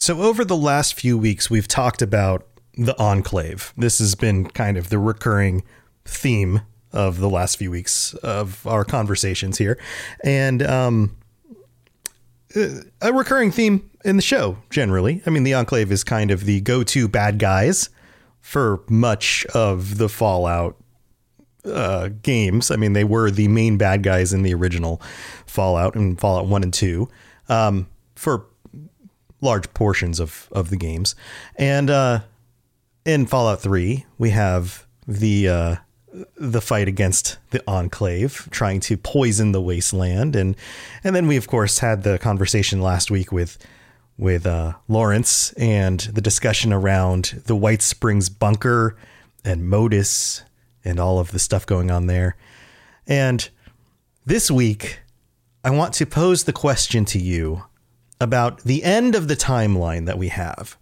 So, 0.00 0.22
over 0.22 0.46
the 0.46 0.56
last 0.56 0.94
few 0.94 1.18
weeks, 1.18 1.50
we've 1.50 1.68
talked 1.68 2.00
about 2.00 2.46
the 2.72 2.98
Enclave. 2.98 3.74
This 3.76 3.98
has 3.98 4.14
been 4.14 4.46
kind 4.46 4.78
of 4.78 4.88
the 4.88 4.98
recurring 4.98 5.62
theme 6.06 6.62
of 6.90 7.18
the 7.18 7.28
last 7.28 7.58
few 7.58 7.70
weeks 7.70 8.14
of 8.14 8.66
our 8.66 8.82
conversations 8.82 9.58
here. 9.58 9.78
And 10.24 10.62
um, 10.62 11.18
a 12.56 13.12
recurring 13.12 13.50
theme 13.50 13.90
in 14.02 14.16
the 14.16 14.22
show, 14.22 14.56
generally. 14.70 15.22
I 15.26 15.30
mean, 15.30 15.42
the 15.42 15.52
Enclave 15.52 15.92
is 15.92 16.02
kind 16.02 16.30
of 16.30 16.46
the 16.46 16.62
go 16.62 16.82
to 16.82 17.06
bad 17.06 17.38
guys 17.38 17.90
for 18.40 18.82
much 18.88 19.44
of 19.54 19.98
the 19.98 20.08
Fallout 20.08 20.76
uh, 21.66 22.08
games. 22.22 22.70
I 22.70 22.76
mean, 22.76 22.94
they 22.94 23.04
were 23.04 23.30
the 23.30 23.48
main 23.48 23.76
bad 23.76 24.02
guys 24.02 24.32
in 24.32 24.44
the 24.44 24.54
original 24.54 25.02
Fallout 25.44 25.94
and 25.94 26.18
Fallout 26.18 26.46
1 26.46 26.62
and 26.62 26.72
2 26.72 27.06
um, 27.50 27.86
for 28.16 28.46
large 29.40 29.72
portions 29.74 30.20
of 30.20 30.48
of 30.52 30.70
the 30.70 30.76
games. 30.76 31.14
And 31.56 31.90
uh, 31.90 32.20
in 33.04 33.26
Fallout 33.26 33.60
3, 33.60 34.06
we 34.18 34.30
have 34.30 34.86
the 35.06 35.48
uh, 35.48 35.76
the 36.36 36.60
fight 36.60 36.88
against 36.88 37.38
the 37.50 37.62
Enclave, 37.66 38.48
trying 38.50 38.80
to 38.80 38.96
poison 38.96 39.52
the 39.52 39.60
wasteland, 39.60 40.36
and 40.36 40.56
and 41.04 41.14
then 41.14 41.26
we 41.26 41.36
of 41.36 41.46
course 41.46 41.78
had 41.78 42.02
the 42.02 42.18
conversation 42.18 42.80
last 42.80 43.10
week 43.10 43.32
with 43.32 43.58
with 44.18 44.46
uh, 44.46 44.74
Lawrence 44.86 45.52
and 45.54 46.00
the 46.00 46.20
discussion 46.20 46.72
around 46.72 47.42
the 47.46 47.56
White 47.56 47.80
Springs 47.80 48.28
bunker 48.28 48.94
and 49.44 49.68
Modus 49.68 50.42
and 50.84 51.00
all 51.00 51.18
of 51.18 51.30
the 51.30 51.38
stuff 51.38 51.64
going 51.64 51.90
on 51.90 52.06
there. 52.06 52.36
And 53.06 53.48
this 54.26 54.50
week, 54.50 55.00
I 55.64 55.70
want 55.70 55.94
to 55.94 56.06
pose 56.06 56.44
the 56.44 56.52
question 56.52 57.06
to 57.06 57.18
you 57.18 57.64
about 58.20 58.62
the 58.62 58.84
end 58.84 59.14
of 59.14 59.28
the 59.28 59.36
timeline 59.36 60.06
that 60.06 60.18
we 60.18 60.28
have. 60.28 60.76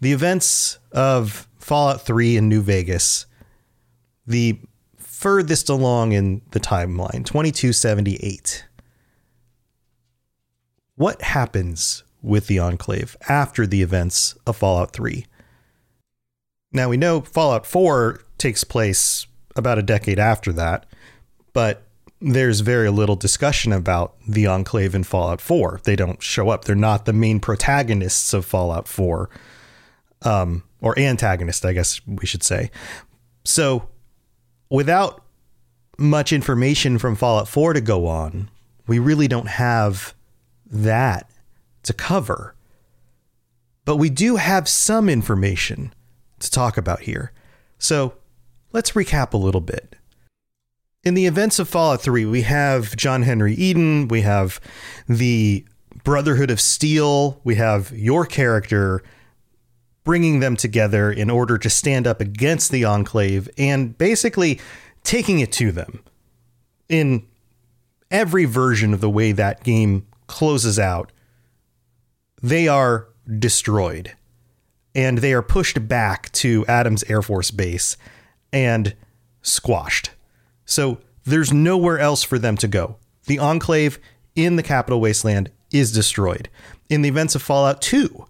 The 0.00 0.12
events 0.12 0.78
of 0.92 1.48
Fallout 1.58 2.02
3 2.02 2.36
in 2.36 2.48
New 2.48 2.60
Vegas, 2.60 3.26
the 4.26 4.60
furthest 4.98 5.70
along 5.70 6.12
in 6.12 6.42
the 6.50 6.60
timeline, 6.60 7.24
2278. 7.24 8.66
What 10.96 11.22
happens 11.22 12.04
with 12.20 12.46
the 12.46 12.58
Enclave 12.58 13.16
after 13.28 13.66
the 13.66 13.82
events 13.82 14.36
of 14.46 14.56
Fallout 14.56 14.92
3? 14.92 15.24
Now, 16.72 16.88
we 16.88 16.96
know 16.96 17.22
Fallout 17.22 17.64
4 17.66 18.20
takes 18.36 18.64
place 18.64 19.26
about 19.56 19.78
a 19.78 19.82
decade 19.82 20.18
after 20.18 20.52
that, 20.52 20.86
but 21.52 21.86
there's 22.24 22.60
very 22.60 22.88
little 22.88 23.16
discussion 23.16 23.70
about 23.70 24.14
the 24.26 24.46
Enclave 24.46 24.94
in 24.94 25.04
Fallout 25.04 25.42
4. 25.42 25.80
They 25.84 25.94
don't 25.94 26.22
show 26.22 26.48
up. 26.48 26.64
They're 26.64 26.74
not 26.74 27.04
the 27.04 27.12
main 27.12 27.38
protagonists 27.38 28.32
of 28.32 28.46
Fallout 28.46 28.88
4, 28.88 29.28
um, 30.22 30.62
or 30.80 30.98
antagonist, 30.98 31.66
I 31.66 31.74
guess 31.74 32.00
we 32.06 32.24
should 32.24 32.42
say. 32.42 32.70
So, 33.44 33.88
without 34.70 35.22
much 35.98 36.32
information 36.32 36.96
from 36.96 37.14
Fallout 37.14 37.46
4 37.46 37.74
to 37.74 37.82
go 37.82 38.06
on, 38.06 38.48
we 38.86 38.98
really 38.98 39.28
don't 39.28 39.48
have 39.48 40.14
that 40.64 41.30
to 41.82 41.92
cover. 41.92 42.54
But 43.84 43.96
we 43.96 44.08
do 44.08 44.36
have 44.36 44.66
some 44.66 45.10
information 45.10 45.92
to 46.38 46.50
talk 46.50 46.78
about 46.78 47.00
here. 47.00 47.32
So, 47.78 48.14
let's 48.72 48.92
recap 48.92 49.34
a 49.34 49.38
little 49.38 49.60
bit 49.60 49.96
in 51.04 51.14
the 51.14 51.26
events 51.26 51.58
of 51.58 51.68
Fallout 51.68 52.00
3, 52.00 52.24
we 52.24 52.42
have 52.42 52.96
John 52.96 53.22
Henry 53.22 53.54
Eden, 53.54 54.08
we 54.08 54.22
have 54.22 54.60
the 55.08 55.64
Brotherhood 56.02 56.50
of 56.50 56.60
Steel, 56.60 57.40
we 57.44 57.56
have 57.56 57.92
your 57.92 58.24
character 58.24 59.02
bringing 60.02 60.40
them 60.40 60.56
together 60.56 61.10
in 61.10 61.30
order 61.30 61.56
to 61.58 61.70
stand 61.70 62.06
up 62.06 62.20
against 62.20 62.70
the 62.70 62.84
Enclave 62.84 63.48
and 63.56 63.96
basically 63.96 64.60
taking 65.02 65.40
it 65.40 65.52
to 65.52 65.72
them 65.72 66.02
in 66.88 67.26
every 68.10 68.44
version 68.44 68.92
of 68.92 69.00
the 69.00 69.10
way 69.10 69.32
that 69.32 69.64
game 69.64 70.06
closes 70.26 70.78
out. 70.78 71.10
They 72.42 72.68
are 72.68 73.08
destroyed 73.38 74.12
and 74.94 75.18
they 75.18 75.32
are 75.32 75.42
pushed 75.42 75.88
back 75.88 76.30
to 76.32 76.64
Adams 76.66 77.02
Air 77.08 77.22
Force 77.22 77.50
Base 77.50 77.96
and 78.52 78.94
squashed. 79.42 80.10
So 80.64 80.98
there's 81.24 81.52
nowhere 81.52 81.98
else 81.98 82.22
for 82.22 82.38
them 82.38 82.56
to 82.58 82.68
go. 82.68 82.96
The 83.26 83.38
Enclave 83.38 83.98
in 84.34 84.56
the 84.56 84.62
Capital 84.62 85.00
Wasteland 85.00 85.50
is 85.72 85.92
destroyed. 85.92 86.48
In 86.88 87.02
the 87.02 87.08
events 87.08 87.34
of 87.34 87.42
Fallout 87.42 87.80
2, 87.82 88.26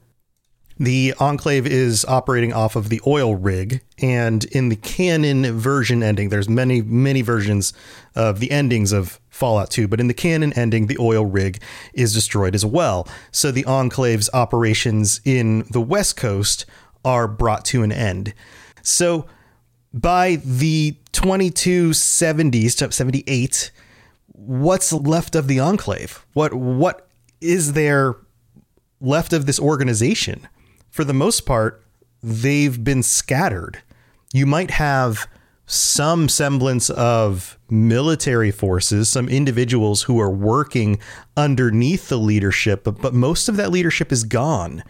the 0.79 1.15
Enclave 1.21 1.67
is 1.67 2.05
operating 2.07 2.53
off 2.53 2.75
of 2.75 2.89
the 2.89 3.01
oil 3.07 3.37
rig, 3.37 3.81
and 3.99 4.45
in 4.47 4.71
the 4.71 4.77
canon 4.77 5.57
version 5.59 6.03
ending, 6.03 6.31
there's 6.31 6.49
many, 6.49 6.83
many 6.83 7.23
versions 7.23 7.73
of 8.17 8.41
the 8.41 8.51
endings 8.51 8.91
of 8.91 9.21
Fallout 9.31 9.71
2, 9.71 9.87
but 9.87 10.01
in 10.01 10.09
the 10.09 10.15
canon 10.15 10.53
ending, 10.55 10.87
the 10.87 10.99
oil 10.99 11.25
rig 11.25 11.63
is 11.93 12.13
destroyed 12.13 12.55
as 12.55 12.65
well. 12.65 13.07
So 13.31 13.53
the 13.53 13.65
Enclave's 13.67 14.31
operations 14.35 15.21
in 15.25 15.65
the 15.71 15.81
West 15.81 16.17
Coast 16.17 16.67
are 17.05 17.29
brought 17.29 17.65
to 17.67 17.83
an 17.83 17.93
end. 17.93 18.35
So 18.83 19.27
by 19.95 20.37
the 20.45 20.97
2270s 21.13 22.77
to 22.79 22.93
78 22.93 23.71
what's 24.33 24.93
left 24.93 25.35
of 25.35 25.47
the 25.47 25.61
enclave? 25.61 26.27
What 26.35 26.53
what 26.53 27.09
is 27.41 27.73
there 27.73 28.17
left 29.01 29.33
of 29.33 29.47
this 29.47 29.61
organization? 29.61 30.49
For 30.91 31.05
the 31.05 31.15
most 31.15 31.47
part 31.47 31.83
they've 32.23 32.83
been 32.83 33.03
scattered. 33.03 33.83
You 34.33 34.47
might 34.47 34.73
have 34.73 35.29
some 35.67 36.29
semblance 36.29 36.91
of 36.91 37.59
military 37.71 38.51
forces, 38.51 39.09
some 39.09 39.29
individuals 39.29 40.03
who 40.03 40.21
are 40.21 40.31
working 40.31 40.99
underneath 41.37 42.09
the 42.09 42.19
leadership, 42.19 42.85
but, 42.85 43.01
but 43.01 43.15
most 43.15 43.49
of 43.49 43.57
that 43.57 43.71
leadership 43.71 44.13
is 44.13 44.25
gone. 44.25 44.83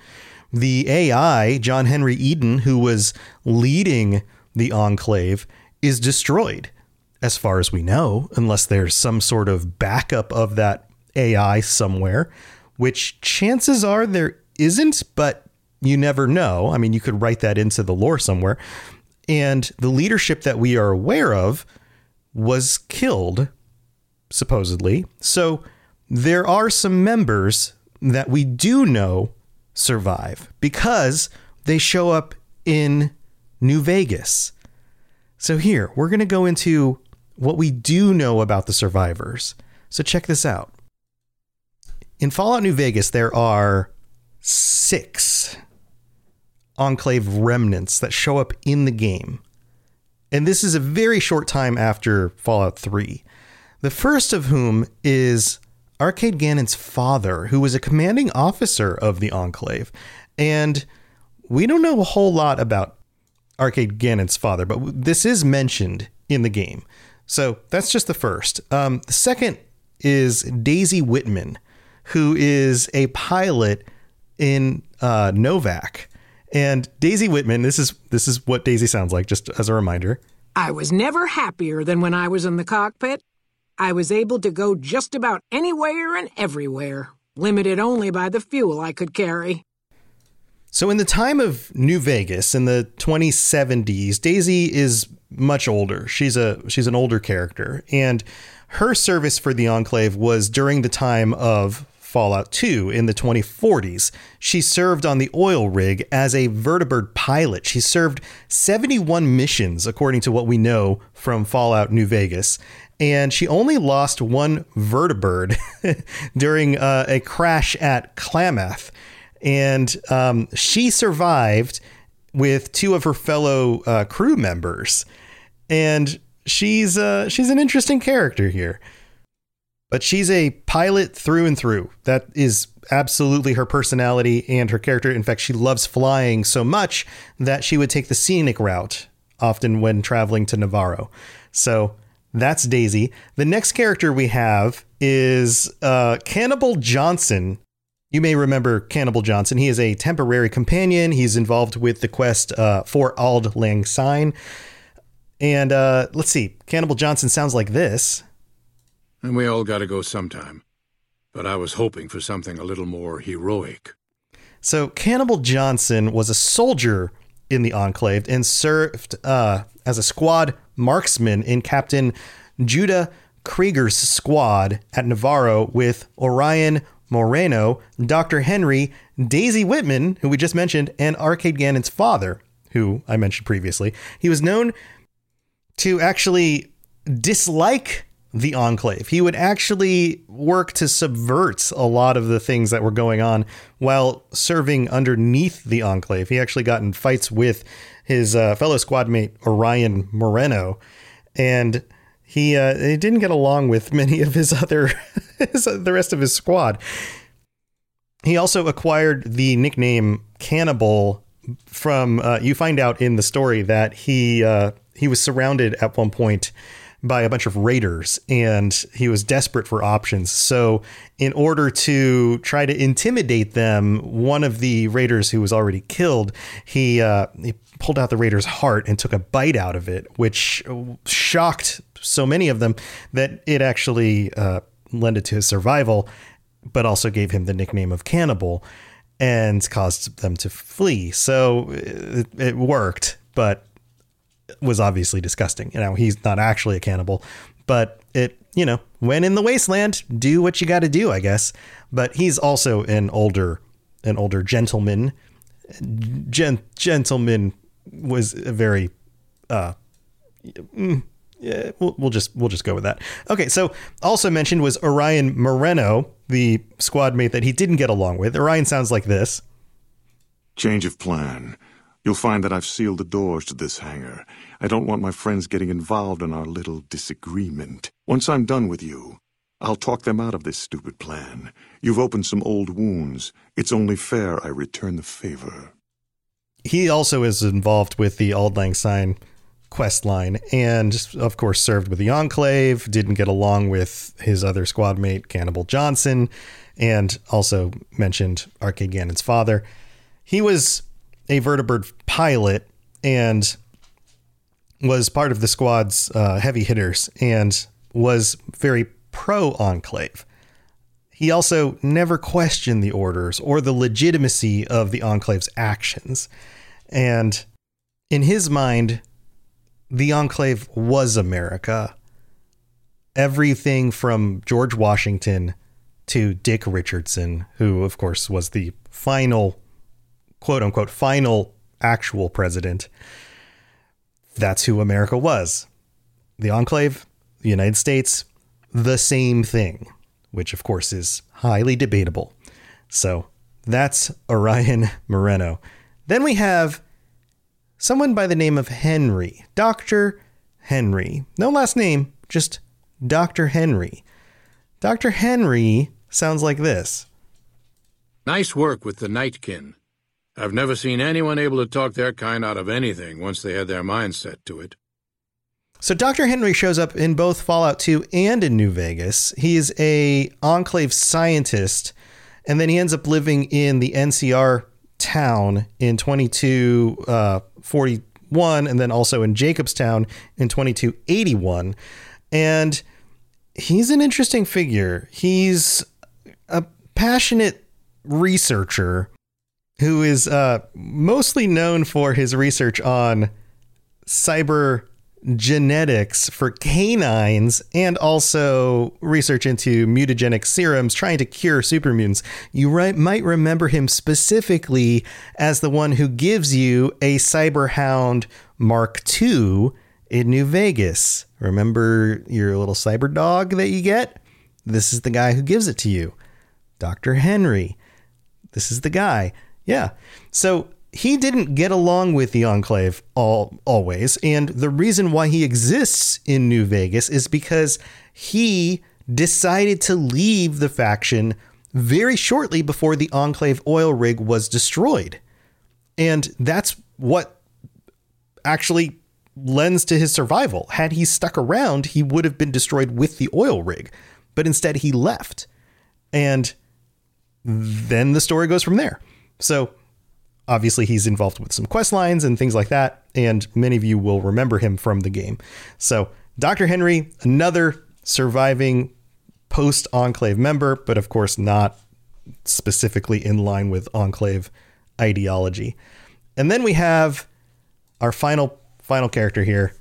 The 0.53 0.89
AI, 0.89 1.59
John 1.59 1.87
Henry 1.87 2.15
Eden, 2.15 2.59
who 2.59 2.79
was 2.79 3.13
leading 3.45 4.23
the 4.55 4.73
Enclave 4.73 5.47
is 5.83 6.01
destroyed, 6.01 6.71
as 7.21 7.37
far 7.37 7.59
as 7.59 7.73
we 7.73 7.83
know, 7.83 8.29
unless 8.37 8.67
there's 8.67 8.95
some 8.95 9.21
sort 9.21 9.49
of 9.49 9.79
backup 9.79 10.33
of 10.33 10.57
that 10.57 10.89
AI 11.17 11.61
somewhere, 11.61 12.31
which 12.77 13.21
chances 13.21 13.85
are 13.85 14.07
there 14.07 14.39
isn't, 14.59 15.03
but 15.15 15.47
you 15.81 15.97
never 15.97 16.27
know. 16.27 16.71
I 16.71 16.79
mean, 16.79 16.93
you 16.93 17.01
could 17.01 17.21
write 17.21 17.41
that 17.41 17.59
into 17.59 17.83
the 17.83 17.95
lore 17.95 18.19
somewhere. 18.19 18.59
And 19.29 19.71
the 19.79 19.89
leadership 19.89 20.43
that 20.43 20.59
we 20.59 20.77
are 20.77 20.91
aware 20.91 21.35
of 21.35 21.65
was 22.33 22.79
killed, 22.79 23.49
supposedly. 24.31 25.07
So 25.21 25.63
there 26.11 26.47
are 26.47 26.71
some 26.71 27.05
members 27.05 27.75
that 28.03 28.29
we 28.29 28.45
do 28.45 28.85
know 28.85 29.33
survive 29.73 30.53
because 30.61 31.29
they 31.65 31.79
show 31.79 32.11
up 32.11 32.35
in 32.65 33.15
New 33.65 33.81
Vegas. 33.81 34.53
So 35.39 35.57
here, 35.57 35.91
we're 35.97 36.11
going 36.11 36.21
to 36.21 36.27
go 36.27 36.45
into 36.45 37.01
what 37.37 37.57
we 37.57 37.71
do 37.71 38.15
know 38.15 38.41
about 38.41 38.67
the 38.67 38.73
survivors. 38.73 39.55
So 39.89 40.03
check 40.03 40.27
this 40.27 40.45
out. 40.45 40.73
In 42.21 42.31
Fallout 42.31 42.63
New 42.63 42.75
Vegas, 42.75 43.11
there 43.11 43.35
are 43.35 43.91
six 44.41 45.57
Enclave 46.77 47.27
remnants 47.27 47.99
that 47.99 48.13
show 48.13 48.39
up 48.39 48.53
in 48.67 48.85
the 48.85 48.91
game. 48.91 49.41
And 50.31 50.47
this 50.47 50.63
is 50.63 50.75
a 50.75 50.81
very 50.81 51.21
short 51.21 51.49
time 51.49 51.79
after 51.79 52.31
Fallout 52.31 52.79
3. 52.79 53.25
The 53.81 53.91
first 53.91 54.33
of 54.33 54.47
whom 54.47 54.87
is 55.03 55.59
Arcade 56.01 56.39
Gannon's 56.39 56.75
father, 56.75 57.47
who 57.47 57.61
was 57.61 57.75
a 57.75 57.81
commanding 57.81 58.31
officer 58.33 58.95
of 58.95 59.21
the 59.21 59.31
Enclave. 59.31 59.93
And 60.37 60.85
we 61.49 61.67
don't 61.67 61.83
know 61.83 62.01
a 62.01 62.05
whole 62.05 62.33
lot 62.33 62.59
about 62.59 62.99
Arcade 63.59 63.99
Gannon's 63.99 64.37
father, 64.37 64.67
but 64.67 65.05
this 65.05 65.25
is 65.25 65.45
mentioned 65.45 66.09
in 66.29 66.43
the 66.43 66.49
game. 66.49 66.85
So 67.27 67.59
that's 67.71 67.91
just 67.91 68.07
the 68.07 68.15
first. 68.15 68.61
Um, 68.73 69.01
the 69.07 69.13
second 69.13 69.59
is 70.01 70.43
Daisy 70.43 71.01
Whitman, 71.01 71.59
who 72.05 72.35
is 72.37 72.91
a 72.93 73.07
pilot 73.09 73.87
in 74.39 74.83
uh, 75.01 75.33
Novac. 75.33 76.07
And 76.53 76.89
Daisy 77.01 77.29
Whitman, 77.29 77.63
this 77.63 77.79
is 77.79 77.95
this 78.11 78.29
is 78.29 78.47
what 78.47 78.65
Daisy 78.65 78.87
sounds 78.87 79.13
like, 79.13 79.27
just 79.27 79.49
as 79.59 79.69
a 79.69 79.75
reminder. 79.75 80.21
I 80.55 80.71
was 80.71 80.93
never 80.93 81.27
happier 81.27 81.83
than 81.83 82.01
when 82.01 82.15
I 82.15 82.29
was 82.29 82.45
in 82.45 82.57
the 82.57 82.65
cockpit. 82.65 83.23
I 83.77 83.93
was 83.93 84.13
able 84.13 84.39
to 84.41 84.51
go 84.51 84.77
just 84.77 85.17
about 85.17 85.41
anywhere 85.51 86.17
and 86.17 86.31
everywhere, 86.37 87.11
limited 87.35 87.81
only 87.81 88.11
by 88.11 88.29
the 88.29 88.41
fuel 88.41 88.81
I 88.81 88.93
could 88.93 89.13
carry. 89.13 89.65
So, 90.75 90.91
in 90.91 90.97
the 90.97 91.05
time 91.05 91.39
of 91.39 91.73
New 91.77 92.01
Vegas 92.01 92.53
in 92.53 92.65
the 92.65 92.89
2070s, 92.97 94.21
Daisy 94.21 94.75
is 94.75 95.07
much 95.31 95.69
older. 95.69 96.09
She's 96.09 96.37
a 96.37 96.69
she's 96.69 96.89
an 96.89 96.97
older 96.97 97.21
character, 97.21 97.85
and 97.93 98.25
her 98.67 98.93
service 98.93 99.39
for 99.39 99.55
the 99.55 99.69
Enclave 99.69 100.17
was 100.17 100.49
during 100.49 100.83
the 100.83 100.89
time 100.89 101.33
of 101.35 101.87
Fallout 102.01 102.51
2 102.51 102.91
in 102.91 103.07
the 103.07 103.15
2040s. 103.15 104.11
She 104.41 104.61
served 104.61 105.07
on 105.07 105.19
the 105.19 105.31
oil 105.33 105.69
rig 105.69 106.09
as 106.11 106.35
a 106.35 106.49
vertibird 106.49 107.15
pilot. 107.15 107.67
She 107.67 107.79
served 107.79 108.21
71 108.49 109.37
missions, 109.37 109.87
according 109.87 110.23
to 110.23 110.33
what 110.33 110.49
we 110.49 110.59
know 110.59 110.99
from 111.13 111.45
Fallout 111.45 111.93
New 111.93 112.07
Vegas. 112.07 112.59
And 112.99 113.33
she 113.33 113.47
only 113.47 113.79
lost 113.79 114.21
one 114.21 114.65
vertibird 114.77 115.57
during 116.37 116.77
uh, 116.77 117.05
a 117.07 117.21
crash 117.21 117.77
at 117.77 118.17
Klamath. 118.17 118.91
And 119.45 119.95
um, 120.11 120.49
she 120.55 120.91
survived 120.91 121.81
with 122.33 122.73
two 122.73 122.95
of 122.95 123.05
her 123.05 123.15
fellow 123.15 123.83
uh, 123.83 124.05
crew 124.07 124.37
members. 124.37 125.05
And 125.71 126.19
she's 126.47 126.99
uh, 126.99 127.29
she's 127.29 127.51
an 127.51 127.59
interesting 127.59 128.01
character 128.01 128.49
here 128.49 128.81
but 129.95 130.03
she's 130.03 130.29
a 130.29 130.51
pilot 130.67 131.15
through 131.15 131.47
and 131.47 131.57
through. 131.57 131.89
That 132.03 132.27
is 132.35 132.67
absolutely 132.91 133.53
her 133.53 133.65
personality 133.65 134.45
and 134.49 134.69
her 134.71 134.79
character. 134.81 135.09
In 135.09 135.23
fact, 135.23 135.41
she 135.41 135.53
loves 135.53 135.87
flying 135.87 136.43
so 136.43 136.65
much 136.65 137.07
that 137.39 137.63
she 137.63 137.77
would 137.77 137.91
take 137.91 138.09
the 138.09 138.15
scenic 138.17 138.59
route 138.59 139.07
often 139.39 139.81
when 139.81 140.03
traveling 140.03 140.47
to 140.47 140.57
Navarro. 140.57 141.13
So 141.53 141.95
that's 142.33 142.65
Daisy. 142.65 143.13
The 143.37 143.45
next 143.45 143.71
character 143.71 144.13
we 144.13 144.27
have 144.27 144.85
is 145.01 145.73
uh, 145.81 146.19
Cannibal 146.25 146.75
Johnson. 146.75 147.59
You 148.15 148.21
may 148.21 148.37
remember 148.37 148.79
Cannibal 148.79 149.23
Johnson. 149.23 149.59
He 149.59 149.67
is 149.67 149.81
a 149.81 149.97
temporary 149.97 150.49
companion. 150.49 151.11
He's 151.11 151.37
involved 151.37 151.75
with 151.75 152.01
the 152.01 152.07
quest 152.07 152.57
uh, 152.57 152.85
for 152.85 153.13
Auld 153.19 153.57
Lang 153.57 153.85
Syne. 153.85 154.33
And 155.41 155.73
uh, 155.73 156.07
let's 156.15 156.31
see, 156.31 156.57
Cannibal 156.67 156.95
Johnson 156.95 157.29
sounds 157.29 157.57
like 157.57 157.73
this 157.73 158.23
and 159.25 159.35
we 159.35 159.49
all 159.49 159.65
gotta 159.65 159.89
go 159.89 160.01
sometime. 160.01 160.63
But 161.33 161.45
I 161.45 161.57
was 161.57 161.73
hoping 161.73 162.09
for 162.09 162.21
something 162.21 162.57
a 162.57 162.63
little 162.63 162.87
more 162.87 163.19
heroic. 163.19 163.95
So, 164.61 164.87
Cannibal 164.87 165.39
Johnson 165.39 166.13
was 166.13 166.31
a 166.31 166.35
soldier 166.35 167.11
in 167.51 167.63
the 167.63 167.73
Enclave 167.73 168.29
and 168.29 168.47
served 168.47 169.17
uh, 169.25 169.65
as 169.85 169.99
a 169.99 170.05
squad 170.05 170.55
marksman 170.77 171.43
in 171.43 171.63
Captain 171.63 172.13
Judah 172.65 173.11
Kreger's 173.45 173.97
squad 173.97 174.79
at 174.93 175.05
Navarro 175.05 175.69
with 175.73 176.07
Orion 176.17 176.83
Moreno, 177.15 177.81
Dr. 178.05 178.41
Henry, 178.41 178.93
Daisy 179.17 179.65
Whitman, 179.65 180.19
who 180.21 180.29
we 180.29 180.37
just 180.37 180.55
mentioned, 180.55 180.91
and 180.99 181.15
Arcade 181.15 181.57
Gannon's 181.57 181.89
father, 181.89 182.43
who 182.73 183.03
I 183.07 183.17
mentioned 183.17 183.47
previously. 183.47 183.95
He 184.19 184.29
was 184.29 184.43
known 184.43 184.73
to 185.77 186.01
actually 186.01 186.73
dislike 187.21 188.07
the 188.33 188.53
Enclave. 188.57 189.07
He 189.07 189.21
would 189.21 189.37
actually 189.37 190.25
work 190.27 190.73
to 190.73 190.89
subvert 190.89 191.71
a 191.71 191.87
lot 191.87 192.17
of 192.17 192.27
the 192.27 192.41
things 192.41 192.71
that 192.71 192.83
were 192.83 192.91
going 192.91 193.21
on 193.21 193.47
while 193.79 194.25
serving 194.33 194.91
underneath 194.91 195.63
the 195.63 195.83
Enclave. 195.83 196.31
He 196.31 196.41
actually 196.41 196.65
got 196.65 196.83
in 196.83 196.95
fights 196.95 197.31
with 197.31 197.63
his 198.03 198.35
uh, 198.35 198.57
fellow 198.57 198.77
squad 198.77 199.09
mate 199.09 199.37
Orion 199.47 200.09
Moreno, 200.11 200.81
and 201.37 201.85
he 202.35 202.57
uh, 202.57 202.77
he 202.77 202.97
didn't 202.97 203.21
get 203.21 203.31
along 203.31 203.69
with 203.69 203.93
many 203.93 204.21
of 204.21 204.35
his 204.35 204.53
other 204.53 204.89
the 205.39 205.93
rest 205.93 206.13
of 206.13 206.19
his 206.19 206.35
squad. 206.35 206.79
He 208.25 208.37
also 208.37 208.67
acquired 208.67 209.23
the 209.25 209.55
nickname 209.55 210.25
Cannibal 210.41 211.23
from. 211.67 212.19
Uh, 212.19 212.41
you 212.43 212.57
find 212.57 212.81
out 212.81 213.01
in 213.01 213.15
the 213.15 213.23
story 213.23 213.63
that 213.63 213.95
he 213.95 214.43
uh, 214.43 214.73
he 214.97 215.07
was 215.07 215.21
surrounded 215.21 215.75
at 215.75 215.97
one 215.97 216.11
point 216.11 216.51
by 217.05 217.21
a 217.23 217.29
bunch 217.29 217.45
of 217.45 217.55
raiders 217.57 218.19
and 218.31 218.85
he 218.95 219.09
was 219.09 219.23
desperate 219.23 219.69
for 219.69 219.85
options. 219.85 220.33
So, 220.33 220.83
in 221.19 221.33
order 221.35 221.71
to 221.71 222.39
try 222.39 222.67
to 222.67 222.75
intimidate 222.75 223.53
them, 223.53 223.99
one 223.99 224.43
of 224.43 224.59
the 224.59 224.89
raiders 224.89 225.31
who 225.31 225.41
was 225.41 225.53
already 225.53 225.83
killed, 225.83 226.33
he, 226.65 227.01
uh, 227.01 227.27
he 227.41 227.55
pulled 227.79 227.99
out 227.99 228.11
the 228.11 228.17
raider's 228.17 228.47
heart 228.47 228.89
and 228.89 228.99
took 228.99 229.13
a 229.13 229.19
bite 229.19 229.55
out 229.55 229.77
of 229.77 229.89
it, 229.89 230.07
which 230.17 230.65
shocked 231.05 231.83
so 232.01 232.27
many 232.27 232.49
of 232.49 232.59
them 232.59 232.75
that 233.13 233.43
it 233.47 233.61
actually 233.61 234.33
uh, 234.35 234.61
lended 234.91 235.25
to 235.27 235.37
his 235.37 235.47
survival, 235.47 236.09
but 236.73 236.87
also 236.87 237.11
gave 237.11 237.31
him 237.31 237.45
the 237.45 237.55
nickname 237.55 237.93
of 237.93 238.05
cannibal 238.05 238.65
and 239.21 239.69
caused 239.71 240.21
them 240.21 240.37
to 240.39 240.49
flee. 240.49 241.11
So, 241.11 241.71
it, 241.71 242.27
it 242.39 242.57
worked, 242.57 243.19
but 243.35 243.67
was 244.61 244.81
obviously 244.81 245.21
disgusting. 245.21 245.71
You 245.73 245.81
know, 245.81 245.95
he's 245.95 246.23
not 246.25 246.39
actually 246.39 246.77
a 246.77 246.81
cannibal, 246.81 247.23
but 247.67 248.01
it, 248.15 248.39
you 248.55 248.65
know, 248.65 248.81
when 249.01 249.25
in 249.25 249.35
the 249.35 249.43
wasteland, 249.43 250.03
do 250.19 250.43
what 250.43 250.61
you 250.61 250.67
got 250.67 250.81
to 250.81 250.89
do, 250.89 251.11
I 251.11 251.21
guess. 251.21 251.53
But 251.93 252.17
he's 252.17 252.39
also 252.39 252.85
an 252.85 253.11
older, 253.11 253.61
an 254.05 254.17
older 254.17 254.43
gentleman. 254.43 255.13
Gen- 256.31 256.61
gentleman 256.77 257.55
was 257.93 258.35
a 258.35 258.53
very, 258.53 258.91
uh, 259.51 259.75
mm, 260.77 261.03
yeah, 261.41 261.73
we'll, 261.79 261.95
we'll 261.99 262.11
just 262.11 262.35
we'll 262.35 262.49
just 262.49 262.65
go 262.65 262.75
with 262.75 262.85
that. 262.85 263.01
Okay, 263.29 263.49
so 263.49 263.73
also 264.03 264.31
mentioned 264.31 264.63
was 264.63 264.83
Orion 264.83 265.39
Moreno, 265.39 266.11
the 266.29 266.63
squad 266.79 267.15
mate 267.15 267.33
that 267.33 267.43
he 267.43 267.53
didn't 267.53 267.77
get 267.77 267.91
along 267.91 268.19
with. 268.19 268.37
Orion 268.37 268.65
sounds 268.65 268.91
like 268.91 269.05
this. 269.05 269.43
Change 270.57 270.85
of 270.85 270.99
plan. 270.99 271.57
You'll 272.05 272.15
find 272.15 272.45
that 272.45 272.53
I've 272.53 272.67
sealed 272.67 272.99
the 272.99 273.05
doors 273.05 273.47
to 273.47 273.55
this 273.55 273.79
hangar. 273.79 274.27
I 274.61 274.69
don't 274.69 274.87
want 274.87 275.01
my 275.01 275.11
friends 275.11 275.47
getting 275.47 275.71
involved 275.71 276.21
in 276.21 276.35
our 276.35 276.45
little 276.45 276.85
disagreement. 276.91 277.91
Once 278.07 278.29
I'm 278.29 278.45
done 278.45 278.69
with 278.69 278.83
you, 278.83 279.19
I'll 279.61 279.77
talk 279.77 280.03
them 280.03 280.21
out 280.21 280.35
of 280.35 280.45
this 280.45 280.59
stupid 280.59 280.99
plan. 280.99 281.51
You've 281.81 281.99
opened 281.99 282.27
some 282.27 282.43
old 282.43 282.69
wounds. 282.69 283.33
It's 283.57 283.73
only 283.73 283.97
fair 283.97 284.45
I 284.45 284.49
return 284.49 284.97
the 284.97 285.03
favor. 285.03 285.73
He 286.63 286.91
also 286.91 287.23
is 287.23 287.43
involved 287.43 287.99
with 287.99 288.19
the 288.19 288.35
Auld 288.35 288.57
Lang 288.57 288.75
Syne 288.75 289.17
quest 289.71 290.05
line 290.05 290.39
and, 290.53 291.09
of 291.19 291.39
course, 291.39 291.61
served 291.61 291.89
with 291.89 291.99
the 291.99 292.11
Enclave, 292.11 292.91
didn't 292.91 293.15
get 293.15 293.29
along 293.29 293.71
with 293.71 294.15
his 294.21 294.45
other 294.45 294.67
squad 294.67 294.99
mate, 294.99 295.29
Cannibal 295.29 295.65
Johnson, 295.65 296.29
and 296.77 297.19
also 297.31 297.73
mentioned 297.97 298.51
Arcade 298.61 298.91
Gannon's 298.91 299.23
father. 299.23 299.65
He 300.23 300.41
was 300.41 300.83
a 301.29 301.41
vertibird 301.41 301.91
pilot 302.07 302.69
and 303.03 303.57
was 304.83 305.09
part 305.09 305.33
of 305.33 305.41
the 305.41 305.49
squad's 305.49 306.11
uh, 306.15 306.39
heavy 306.39 306.65
hitters 306.65 307.09
and 307.21 307.67
was 307.93 308.37
very 308.57 308.87
pro 309.13 309.53
Enclave. 309.53 310.27
he 311.15 311.31
also 311.31 311.79
never 311.81 312.19
questioned 312.19 312.83
the 312.83 312.91
orders 312.91 313.39
or 313.41 313.61
the 313.61 313.73
legitimacy 313.73 314.67
of 314.67 314.91
the 314.91 315.01
Enclave's 315.01 315.49
actions. 315.57 316.29
And 316.89 317.45
in 318.11 318.23
his 318.23 318.51
mind, 318.51 319.01
the 319.89 320.11
Enclave 320.13 320.69
was 320.75 321.17
America. 321.17 321.95
Everything 323.15 323.93
from 323.93 324.43
George 324.45 324.75
Washington 324.75 325.55
to 326.07 326.35
Dick 326.35 326.65
Richardson, 326.67 327.47
who, 327.59 327.85
of 327.85 327.97
course, 327.97 328.29
was 328.29 328.51
the 328.51 328.73
final, 328.91 329.57
quote 330.45 330.63
unquote, 330.63 330.91
final 330.91 331.55
actual 331.81 332.29
president. 332.29 332.89
That's 334.37 334.65
who 334.65 334.81
America 334.81 335.17
was. 335.17 335.67
The 336.39 336.51
Enclave, 336.51 337.07
the 337.41 337.49
United 337.49 337.77
States, 337.77 338.25
the 338.73 338.99
same 338.99 339.43
thing 339.43 339.87
which 340.35 340.53
of 340.53 340.65
course 340.65 340.93
is 340.93 341.23
highly 341.33 341.77
debatable. 341.77 342.33
So 342.89 343.29
that's 343.65 344.13
Orion 344.29 344.91
Moreno. 345.09 345.61
Then 346.09 346.23
we 346.25 346.35
have 346.35 346.83
someone 347.79 348.15
by 348.15 348.27
the 348.27 348.37
name 348.37 348.59
of 348.59 348.69
Henry, 348.69 349.47
Dr. 349.55 350.21
Henry. 350.63 351.25
No 351.39 351.51
last 351.51 351.77
name, 351.77 352.13
just 352.29 352.59
Dr. 353.05 353.49
Henry. 353.49 354.05
Dr. 354.81 355.11
Henry 355.11 355.91
sounds 356.11 356.43
like 356.43 356.59
this. 356.59 357.07
Nice 358.27 358.57
work 358.57 358.85
with 358.85 358.97
the 358.97 359.09
Nightkin. 359.09 359.75
I've 360.37 360.53
never 360.53 360.75
seen 360.75 361.01
anyone 361.01 361.39
able 361.39 361.59
to 361.59 361.67
talk 361.67 361.95
their 361.95 362.13
kind 362.13 362.45
out 362.45 362.57
of 362.57 362.69
anything 362.69 363.21
once 363.21 363.41
they 363.43 363.53
had 363.53 363.69
their 363.69 363.85
mind 363.85 364.17
set 364.17 364.45
to 364.47 364.59
it. 364.61 364.75
So 365.81 365.95
Dr. 365.95 366.27
Henry 366.27 366.53
shows 366.53 366.79
up 366.79 366.97
in 366.97 367.15
both 367.15 367.41
Fallout 367.43 367.79
2 367.79 368.07
and 368.13 368.43
in 368.43 368.57
New 368.57 368.71
Vegas. 368.71 369.33
He's 369.37 369.71
a 369.79 370.31
enclave 370.43 370.93
scientist, 370.93 371.93
and 372.47 372.61
then 372.61 372.69
he 372.69 372.79
ends 372.79 372.95
up 372.95 373.07
living 373.07 373.45
in 373.45 373.79
the 373.81 373.93
NCR 373.93 374.65
town 374.99 375.67
in 375.79 375.97
2241, 375.97 378.67
uh, 378.67 378.71
and 378.71 378.81
then 378.81 378.91
also 378.91 379.23
in 379.23 379.35
Jacobstown 379.35 380.09
in 380.37 380.49
2281. 380.49 381.77
And 382.33 382.83
he's 383.55 383.91
an 383.91 384.01
interesting 384.01 384.45
figure. 384.45 385.09
He's 385.13 385.85
a 386.49 386.65
passionate 386.95 387.65
researcher 388.05 389.11
who 389.81 390.03
is 390.03 390.29
uh, 390.29 390.61
mostly 390.75 391.47
known 391.47 391.85
for 391.85 392.13
his 392.15 392.35
research 392.35 392.81
on 392.81 393.31
cyber 394.07 394.87
genetics 395.37 396.29
for 396.29 396.51
canines 396.51 397.63
and 397.73 397.97
also 397.99 398.93
research 399.01 399.47
into 399.47 399.87
mutagenic 399.87 400.45
serums 400.45 400.93
trying 400.93 401.19
to 401.19 401.25
cure 401.25 401.63
supermutants. 401.63 402.23
You 402.53 402.71
right, 402.71 402.95
might 402.95 403.25
remember 403.25 403.69
him 403.69 403.89
specifically 403.89 405.05
as 405.37 405.61
the 405.61 405.71
one 405.71 405.93
who 405.93 406.09
gives 406.09 406.55
you 406.55 406.93
a 407.01 407.17
Cyberhound 407.17 408.27
Mark 408.59 409.01
II 409.21 409.71
in 410.11 410.31
New 410.31 410.45
Vegas. 410.45 411.25
Remember 411.41 412.23
your 412.29 412.57
little 412.59 412.75
cyber 412.75 413.13
dog 413.13 413.51
that 413.57 413.69
you 413.69 413.83
get? 413.83 414.21
This 414.67 414.93
is 414.93 415.01
the 415.03 415.11
guy 415.11 415.33
who 415.33 415.43
gives 415.43 415.69
it 415.69 415.79
to 415.79 415.89
you. 415.89 416.15
Dr. 416.79 417.15
Henry. 417.15 417.77
This 418.53 418.71
is 418.71 418.83
the 418.83 418.91
guy. 418.91 419.33
Yeah. 419.65 419.91
So 420.31 420.69
he 420.93 421.17
didn't 421.17 421.55
get 421.55 421.71
along 421.71 422.15
with 422.15 422.33
the 422.33 422.45
Enclave 422.45 423.03
all 423.15 423.59
always, 423.65 424.17
and 424.23 424.51
the 424.51 424.71
reason 424.71 425.13
why 425.13 425.29
he 425.29 425.43
exists 425.43 426.21
in 426.25 426.49
New 426.49 426.65
Vegas 426.65 427.09
is 427.09 427.27
because 427.27 427.79
he 428.13 428.83
decided 429.13 429.81
to 429.83 429.95
leave 429.95 430.61
the 430.61 430.69
faction 430.69 431.35
very 431.73 432.17
shortly 432.17 432.63
before 432.63 432.95
the 432.95 433.11
Enclave 433.13 433.61
oil 433.67 433.93
rig 433.93 434.21
was 434.21 434.49
destroyed. 434.49 435.21
And 435.99 436.35
that's 436.39 436.77
what 436.97 437.41
actually 438.45 438.99
lends 439.37 439.85
to 439.87 439.99
his 439.99 440.13
survival. 440.13 440.69
Had 440.71 440.93
he 440.93 441.05
stuck 441.05 441.37
around, 441.37 441.87
he 441.87 442.03
would 442.03 442.25
have 442.25 442.39
been 442.39 442.53
destroyed 442.53 442.93
with 442.93 443.19
the 443.19 443.29
oil 443.35 443.63
rig. 443.63 443.93
But 444.35 444.47
instead, 444.47 444.77
he 444.77 444.93
left. 444.93 445.47
And 446.13 446.53
then 447.45 448.13
the 448.13 448.21
story 448.21 448.47
goes 448.47 448.63
from 448.63 448.77
there. 448.77 449.01
So 449.39 449.75
obviously 450.49 450.87
he's 450.87 451.07
involved 451.07 451.39
with 451.39 451.53
some 451.53 451.67
quest 451.67 451.93
lines 451.93 452.25
and 452.25 452.39
things 452.39 452.55
like 452.55 452.69
that, 452.69 453.05
and 453.15 453.47
many 453.55 453.77
of 453.77 453.85
you 453.85 453.99
will 453.99 454.21
remember 454.21 454.59
him 454.59 454.77
from 454.77 455.01
the 455.01 455.11
game. 455.11 455.39
So, 455.79 456.09
Dr. 456.39 456.67
Henry, 456.67 457.11
another 457.23 457.85
surviving 458.03 458.93
post 459.49 459.87
Enclave 459.93 460.37
member, 460.39 460.77
but 460.77 460.99
of 460.99 461.09
course 461.09 461.39
not 461.39 461.79
specifically 462.45 463.25
in 463.25 463.39
line 463.39 463.71
with 463.71 463.89
Enclave 463.95 464.51
ideology. 465.01 465.77
And 466.37 466.51
then 466.51 466.63
we 466.63 466.73
have 466.73 467.27
our 468.01 468.13
final 468.13 468.59
final 468.83 469.09
character 469.09 469.45
here, 469.45 469.75